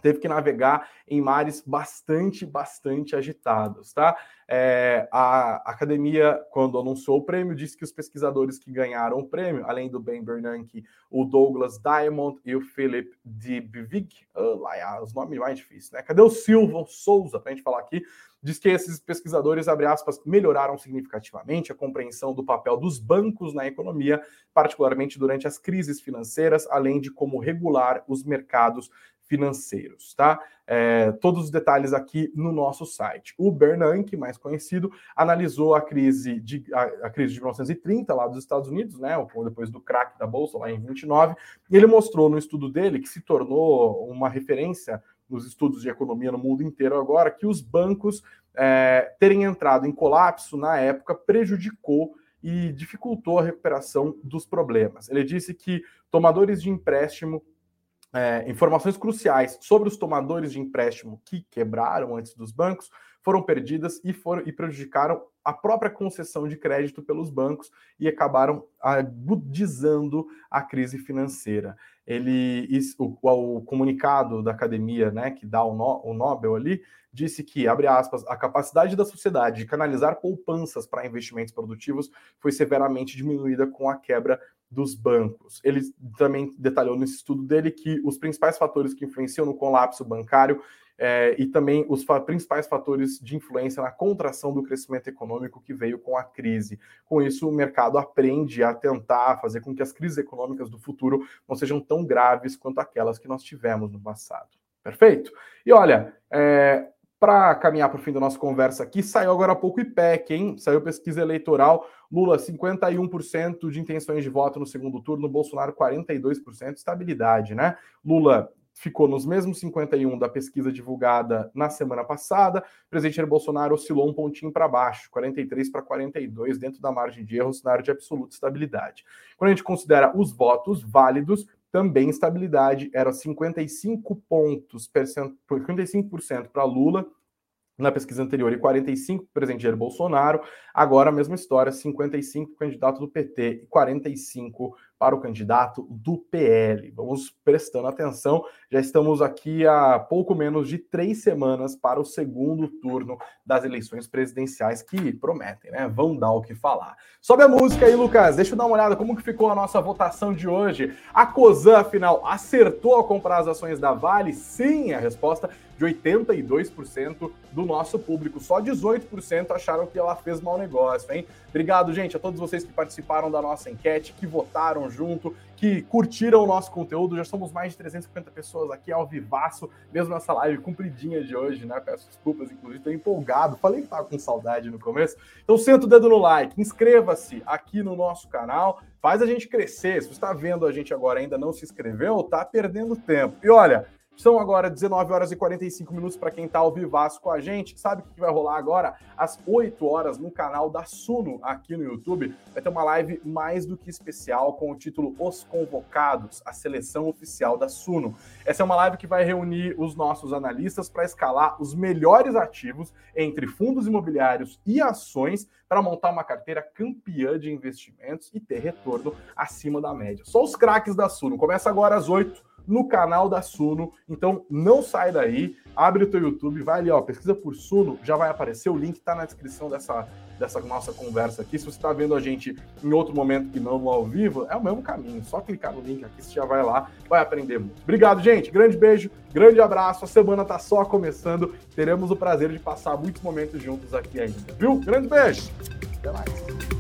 teve 0.06 0.20
que 0.20 0.28
navegar 0.28 0.88
em 1.08 1.20
mares 1.20 1.64
bastante, 1.66 2.46
bastante 2.46 3.16
agitados, 3.16 3.92
tá? 3.92 4.16
É, 4.48 5.10
a 5.12 5.56
academia, 5.72 6.40
quando 6.52 6.78
anunciou 6.78 7.18
o 7.18 7.24
prêmio, 7.24 7.56
disse 7.56 7.76
que 7.76 7.84
os 7.84 7.92
pesquisadores 7.92 8.60
que 8.60 8.72
ganharam 8.72 9.18
o 9.18 9.28
prêmio, 9.28 9.66
além 9.66 9.90
do 9.90 10.00
Ben 10.00 10.24
Bernanke, 10.24 10.86
o 11.10 11.26
Douglas 11.26 11.80
Diamond 11.80 12.40
e 12.46 12.56
o 12.56 12.62
Philip 12.62 13.18
Dybvig, 13.26 14.28
oh, 14.36 14.60
lá, 14.60 15.02
os 15.02 15.12
nomes 15.12 15.40
mais 15.40 15.58
difíceis, 15.58 15.90
né? 15.90 16.04
Cadê 16.04 16.22
o 16.22 16.30
Silva 16.30 16.86
Souza 16.88 17.40
para 17.40 17.52
a 17.52 17.56
gente 17.56 17.64
falar 17.64 17.80
aqui? 17.80 18.04
Diz 18.44 18.60
que 18.60 18.70
esses 18.70 19.00
pesquisadores, 19.00 19.68
abre 19.68 19.88
aspas, 19.88 20.22
melhoraram 20.24 20.78
significativamente 20.78 21.72
a 21.72 21.76
compreensão 21.76 22.32
do 22.32 22.44
papel 22.44 22.78
dos 22.78 23.00
bancos 23.00 23.56
na 23.56 23.66
economia, 23.66 24.22
particularmente 24.54 25.18
durante 25.18 25.48
as 25.48 25.58
crises 25.58 26.00
financeiras, 26.00 26.68
além 26.68 27.02
de 27.02 27.10
como 27.10 27.40
regular 27.40 28.04
os 28.08 28.24
mercados 28.24 28.92
financeiros, 29.28 30.14
tá? 30.14 30.40
É, 30.68 31.12
todos 31.14 31.46
os 31.46 31.52
detalhes 31.52 31.94
aqui 31.94 32.32
no 32.36 32.52
nosso 32.52 32.86
site. 32.86 33.36
O 33.38 33.52
Bernanke, 33.52 34.18
mais 34.18 34.38
conhecido, 34.38 34.92
analisou 35.16 35.76
a 35.76 35.82
crise 35.82 36.40
de 36.40 36.66
a, 36.74 36.84
a, 37.04 37.10
crise 37.10 37.34
de 37.34 37.40
1930 37.40 38.14
lá 38.14 38.28
dos 38.28 38.40
Estados 38.40 38.70
Unidos, 38.70 39.00
né? 39.00 39.16
Depois 39.44 39.70
do 39.70 39.80
crack 39.80 40.18
da 40.18 40.26
bolsa 40.26 40.58
lá 40.58 40.72
em 40.72 40.80
29, 40.80 41.36
e 41.70 41.78
ele 41.78 41.86
mostrou 41.86 42.30
no 42.30 42.38
estudo 42.38 42.70
dele 42.70 43.00
que 43.00 43.10
se 43.10 43.22
tornou 43.22 44.08
uma 44.10 44.28
referência 44.28 45.02
nos 45.30 45.46
estudos 45.46 45.82
de 45.82 45.90
economia 45.90 46.32
no 46.32 46.38
mundo 46.38 46.64
inteiro 46.64 47.00
agora 47.00 47.32
que 47.32 47.48
os 47.48 47.62
bancos 47.62 48.24
é, 48.56 49.16
terem 49.20 49.44
entrado 49.44 49.86
em 49.86 49.92
colapso 49.92 50.56
na 50.56 50.78
época 50.78 51.16
prejudicou 51.16 52.16
e 52.42 52.72
dificultou 52.74 53.40
a 53.40 53.44
recuperação 53.44 54.16
dos 54.24 54.46
problemas. 54.46 55.10
Ele 55.10 55.24
disse 55.24 55.54
que 55.54 55.84
tomadores 56.12 56.62
de 56.62 56.70
empréstimo 56.70 57.44
é, 58.16 58.50
informações 58.50 58.96
cruciais 58.96 59.58
sobre 59.62 59.90
os 59.90 59.98
tomadores 59.98 60.54
de 60.54 60.60
empréstimo 60.60 61.22
que 61.26 61.46
quebraram 61.52 62.16
antes 62.16 62.34
dos 62.34 62.52
bancos 62.52 62.90
foram 63.22 63.44
perdidas 63.44 64.00
e, 64.06 64.14
foram, 64.14 64.44
e 64.46 64.54
prejudicaram 64.54 65.22
a 65.44 65.52
própria 65.52 65.92
concessão 65.92 66.48
de 66.48 66.56
crédito 66.56 67.04
pelos 67.04 67.30
bancos 67.30 67.72
e 68.00 68.08
acabaram 68.08 68.66
agudizando 68.80 70.28
a 70.50 70.62
crise 70.62 70.98
financeira. 70.98 71.76
Ele, 72.08 72.70
o, 72.98 73.18
o, 73.22 73.62
comunicado 73.64 74.42
da 74.42 74.52
academia, 74.52 75.12
né, 75.12 75.32
que 75.32 75.46
dá 75.46 75.64
o, 75.64 75.76
no, 75.76 76.02
o 76.06 76.14
Nobel 76.14 76.56
ali, 76.56 76.84
disse 77.12 77.44
que, 77.44 77.68
abre 77.68 77.88
aspas, 77.88 78.26
a 78.28 78.36
capacidade 78.38 78.96
da 78.96 79.06
sociedade 79.06 79.58
de 79.58 79.66
canalizar 79.66 80.22
poupanças 80.22 80.86
para 80.86 81.06
investimentos 81.06 81.54
produtivos 81.54 82.10
foi 82.40 82.52
severamente 82.52 83.18
diminuída 83.18 83.66
com 83.66 83.90
a 83.90 83.98
quebra 83.98 84.40
dos 84.76 84.94
bancos. 84.94 85.62
Ele 85.64 85.82
também 86.18 86.54
detalhou 86.60 86.98
nesse 86.98 87.16
estudo 87.16 87.44
dele 87.44 87.72
que 87.72 88.02
os 88.04 88.18
principais 88.18 88.58
fatores 88.58 88.94
que 88.94 89.06
influenciam 89.06 89.46
no 89.46 89.56
colapso 89.56 90.04
bancário 90.04 90.62
é, 90.98 91.36
e 91.38 91.46
também 91.46 91.86
os 91.90 92.04
fa 92.04 92.20
principais 92.20 92.68
fatores 92.68 93.20
de 93.20 93.36
influência 93.36 93.82
na 93.82 93.92
contração 93.92 94.54
do 94.54 94.64
crescimento 94.64 95.08
econômico 95.08 95.62
que 95.62 95.74
veio 95.74 95.98
com 95.98 96.18
a 96.18 96.24
crise. 96.24 96.80
Com 97.06 97.22
isso, 97.22 97.48
o 97.48 97.52
mercado 97.52 97.98
aprende 97.98 98.64
a 98.64 98.74
tentar 98.74 99.38
fazer 99.38 99.62
com 99.62 99.74
que 99.74 99.82
as 99.82 99.92
crises 99.92 100.18
econômicas 100.18 100.70
do 100.70 100.78
futuro 100.78 101.26
não 101.48 101.56
sejam 101.56 101.80
tão 101.80 102.06
graves 102.06 102.56
quanto 102.56 102.80
aquelas 102.80 103.18
que 103.18 103.28
nós 103.28 103.44
tivemos 103.44 103.92
no 103.92 104.00
passado. 104.00 104.50
Perfeito? 104.84 105.32
E 105.66 105.74
olha, 105.74 106.14
é, 106.30 106.88
para 107.26 107.56
caminhar 107.56 107.90
para 107.90 108.00
o 108.00 108.04
fim 108.04 108.12
da 108.12 108.20
nossa 108.20 108.38
conversa 108.38 108.84
aqui, 108.84 109.02
saiu 109.02 109.32
agora 109.32 109.54
há 109.54 109.56
pouco 109.56 109.80
o 109.80 109.82
IPEC, 109.82 110.32
hein? 110.32 110.58
Saiu 110.60 110.80
pesquisa 110.80 111.22
eleitoral. 111.22 111.90
Lula, 112.12 112.38
51% 112.38 113.72
de 113.72 113.82
intenções 113.82 114.24
de 114.24 114.30
voto 114.30 114.60
no 114.60 114.66
segundo 114.68 115.02
turno, 115.02 115.28
Bolsonaro, 115.28 115.74
42%, 115.74 116.76
estabilidade, 116.76 117.56
né? 117.56 117.76
Lula 118.06 118.54
ficou 118.76 119.08
nos 119.08 119.26
mesmos 119.26 119.60
51 119.60 120.20
da 120.20 120.30
pesquisa 120.30 120.72
divulgada 120.72 121.50
na 121.56 121.68
semana 121.68 122.04
passada. 122.04 122.60
O 122.60 122.90
presidente 122.92 123.16
Jair 123.16 123.28
Bolsonaro 123.28 123.74
oscilou 123.74 124.08
um 124.08 124.14
pontinho 124.14 124.52
para 124.52 124.68
baixo, 124.68 125.10
43 125.10 125.72
para 125.72 125.82
42, 125.82 126.60
dentro 126.60 126.80
da 126.80 126.92
margem 126.92 127.26
de 127.26 127.38
erro, 127.38 127.54
cenário 127.54 127.84
de 127.84 127.90
absoluta 127.90 128.36
estabilidade. 128.36 129.04
Quando 129.36 129.48
a 129.48 129.52
gente 129.52 129.64
considera 129.64 130.16
os 130.16 130.32
votos 130.32 130.84
válidos, 130.84 131.48
também 131.76 132.10
estabilidade, 132.10 132.90
era 132.94 133.12
55 133.12 134.16
pontos, 134.30 134.90
55% 134.90 136.48
para 136.48 136.64
Lula 136.64 137.06
na 137.78 137.92
pesquisa 137.92 138.24
anterior 138.24 138.54
e 138.54 138.58
45 138.58 139.24
para 139.24 139.30
o 139.30 139.34
presidente 139.34 139.64
Jair 139.64 139.76
Bolsonaro. 139.76 140.40
Agora 140.74 141.10
a 141.10 141.12
mesma 141.12 141.36
história, 141.36 141.74
55 141.74 142.52
para 142.52 142.56
o 142.56 142.58
candidato 142.60 143.00
do 143.02 143.10
PT 143.10 143.64
e 143.64 143.68
45 143.68 144.74
para 144.98 145.16
o 145.16 145.20
candidato 145.20 145.86
do 145.90 146.18
PL. 146.18 146.92
Vamos 146.92 147.34
prestando 147.44 147.88
atenção, 147.88 148.44
já 148.72 148.80
estamos 148.80 149.22
aqui 149.22 149.66
há 149.66 150.00
pouco 150.00 150.34
menos 150.34 150.68
de 150.68 150.78
três 150.78 151.22
semanas 151.22 151.76
para 151.76 152.00
o 152.00 152.06
segundo 152.06 152.68
turno 152.68 153.18
das 153.46 153.64
eleições 153.64 154.08
presidenciais 154.08 154.82
que 154.82 155.14
prometem, 155.14 155.72
né? 155.72 155.88
Vão 155.88 156.16
dar 156.16 156.32
o 156.32 156.42
que 156.42 156.56
falar. 156.56 156.96
Sobe 157.22 157.44
a 157.44 157.48
música 157.48 157.86
aí, 157.86 157.96
Lucas. 157.96 158.36
Deixa 158.36 158.54
eu 158.54 158.58
dar 158.58 158.66
uma 158.66 158.76
olhada 158.76 158.96
como 158.96 159.16
que 159.16 159.24
ficou 159.24 159.50
a 159.50 159.56
nossa 159.56 159.82
votação 159.82 160.34
de 160.34 160.48
hoje. 160.48 160.96
A 161.14 161.26
Cosan, 161.26 161.78
afinal, 161.78 162.26
acertou 162.26 163.00
a 163.00 163.04
comprar 163.04 163.40
as 163.40 163.48
ações 163.48 163.80
da 163.80 163.94
Vale? 163.94 164.34
Sim, 164.34 164.94
a 164.94 165.00
resposta 165.00 165.50
de 165.78 165.86
82% 165.86 167.32
do 167.52 167.66
nosso 167.66 168.00
público. 168.00 168.40
Só 168.40 168.62
18% 168.62 169.52
acharam 169.52 169.88
que 169.88 169.98
ela 170.00 170.16
fez 170.16 170.42
mau 170.42 170.58
negócio, 170.58 171.12
hein? 171.14 171.26
Obrigado, 171.50 171.94
gente, 171.94 172.16
a 172.18 172.20
todos 172.20 172.40
vocês 172.40 172.64
que 172.64 172.74
participaram 172.74 173.32
da 173.32 173.42
nossa 173.42 173.70
enquete, 173.70 174.14
que 174.14 174.28
votaram 174.28 174.90
junto, 174.90 175.36
que 175.56 175.82
curtiram 175.84 176.44
o 176.44 176.46
nosso 176.46 176.70
conteúdo. 176.70 177.16
Já 177.16 177.24
somos 177.24 177.52
mais 177.52 177.72
de 177.72 177.78
350 177.78 178.30
pessoas 178.32 178.72
aqui 178.72 178.92
ao 178.92 179.08
vivaço, 179.08 179.70
mesmo 179.92 180.14
nessa 180.14 180.34
live 180.34 180.58
compridinha 180.58 181.24
de 181.24 181.36
hoje, 181.36 181.66
né? 181.66 181.80
Peço 181.80 182.08
desculpas, 182.08 182.52
inclusive, 182.52 182.80
estou 182.80 182.92
empolgado. 182.92 183.56
Falei 183.58 183.80
que 183.80 183.86
estava 183.86 184.04
com 184.04 184.20
saudade 184.20 184.70
no 184.70 184.80
começo. 184.80 185.16
Então, 185.44 185.58
senta 185.58 185.86
o 185.86 185.90
dedo 185.90 186.10
no 186.10 186.18
like, 186.18 186.60
inscreva-se 186.60 187.42
aqui 187.46 187.82
no 187.82 187.96
nosso 187.96 188.28
canal, 188.28 188.82
faz 189.02 189.22
a 189.22 189.26
gente 189.26 189.48
crescer. 189.48 190.02
Se 190.02 190.10
você 190.10 190.14
está 190.14 190.34
vendo 190.34 190.66
a 190.66 190.72
gente 190.72 190.94
agora 190.94 191.20
ainda 191.20 191.38
não 191.38 191.54
se 191.54 191.64
inscreveu, 191.64 192.22
tá 192.24 192.44
perdendo 192.44 192.96
tempo. 192.96 193.38
E 193.44 193.50
olha, 193.50 193.88
são 194.18 194.40
agora 194.40 194.70
19 194.70 195.12
horas 195.12 195.32
e 195.32 195.36
45 195.36 195.94
minutos 195.94 196.18
para 196.18 196.32
quem 196.32 196.46
está 196.46 196.60
ao 196.60 196.72
vivaço 196.72 197.20
com 197.20 197.30
a 197.30 197.40
gente. 197.40 197.80
Sabe 197.80 198.02
o 198.02 198.06
que 198.06 198.20
vai 198.20 198.32
rolar 198.32 198.58
agora? 198.58 198.96
Às 199.18 199.40
8 199.46 199.86
horas 199.86 200.18
no 200.18 200.32
canal 200.32 200.70
da 200.70 200.84
Suno 200.86 201.40
aqui 201.42 201.76
no 201.76 201.84
YouTube. 201.84 202.34
Vai 202.54 202.62
ter 202.62 202.70
uma 202.70 202.84
live 202.84 203.22
mais 203.26 203.66
do 203.66 203.78
que 203.78 203.90
especial 203.90 204.54
com 204.54 204.72
o 204.72 204.76
título 204.76 205.16
Os 205.20 205.44
Convocados, 205.44 206.42
a 206.46 206.54
seleção 206.54 207.08
oficial 207.08 207.58
da 207.58 207.68
Suno. 207.68 208.16
Essa 208.46 208.64
é 208.64 208.66
uma 208.66 208.76
live 208.76 208.98
que 208.98 209.08
vai 209.08 209.24
reunir 209.24 209.76
os 209.78 209.96
nossos 209.96 210.32
analistas 210.32 210.90
para 210.90 211.04
escalar 211.04 211.62
os 211.62 211.76
melhores 211.76 212.36
ativos 212.36 212.94
entre 213.16 213.48
fundos 213.48 213.88
imobiliários 213.88 214.60
e 214.66 214.82
ações 214.82 215.48
para 215.68 215.82
montar 215.82 216.12
uma 216.12 216.24
carteira 216.24 216.62
campeã 216.62 217.38
de 217.40 217.52
investimentos 217.52 218.32
e 218.34 218.40
ter 218.40 218.60
retorno 218.60 219.14
acima 219.36 219.82
da 219.82 219.94
média. 219.94 220.24
Só 220.26 220.44
os 220.44 220.56
craques 220.56 220.96
da 220.96 221.10
Suno. 221.10 221.38
Começa 221.38 221.70
agora 221.70 221.96
às 221.96 222.08
8 222.08 222.45
no 222.68 222.88
canal 222.88 223.30
da 223.30 223.42
Suno. 223.42 223.94
Então 224.10 224.46
não 224.50 224.82
sai 224.82 225.12
daí, 225.12 225.56
abre 225.76 226.04
o 226.04 226.08
teu 226.08 226.22
YouTube, 226.22 226.62
vai 226.62 226.80
ali, 226.80 226.92
ó, 226.92 227.02
pesquisa 227.02 227.34
por 227.34 227.56
Suno, 227.56 228.00
já 228.04 228.16
vai 228.16 228.30
aparecer, 228.30 228.70
o 228.70 228.78
link 228.78 229.00
tá 229.00 229.14
na 229.14 229.26
descrição 229.26 229.70
dessa, 229.70 230.08
dessa 230.40 230.60
nossa 230.62 230.94
conversa 230.94 231.42
aqui. 231.42 231.58
Se 231.58 231.66
você 231.66 231.78
está 231.78 231.92
vendo 231.94 232.16
a 232.16 232.20
gente 232.20 232.56
em 232.84 232.94
outro 232.94 233.14
momento 233.14 233.52
que 233.52 233.60
não 233.60 233.88
ao 233.88 234.06
vivo, 234.06 234.48
é 234.50 234.56
o 234.56 234.64
mesmo 234.64 234.82
caminho. 234.82 235.24
Só 235.24 235.42
clicar 235.42 235.74
no 235.74 235.82
link 235.82 236.04
aqui, 236.04 236.24
você 236.24 236.34
já 236.34 236.46
vai 236.46 236.64
lá, 236.64 236.90
vai 237.10 237.22
aprender 237.22 237.60
muito. 237.60 237.82
Obrigado, 237.84 238.22
gente. 238.22 238.52
Grande 238.52 238.78
beijo, 238.78 239.10
grande 239.34 239.60
abraço. 239.60 240.06
A 240.06 240.08
semana 240.08 240.46
tá 240.46 240.60
só 240.60 240.86
começando. 240.86 241.54
Teremos 241.76 242.12
o 242.12 242.16
prazer 242.16 242.50
de 242.52 242.60
passar 242.60 242.98
muitos 242.98 243.22
momentos 243.22 243.62
juntos 243.62 243.94
aqui 243.94 244.20
ainda, 244.20 244.54
viu? 244.58 244.80
Grande 244.80 245.08
beijo. 245.08 245.50
Até 246.00 246.12
mais. 246.12 246.75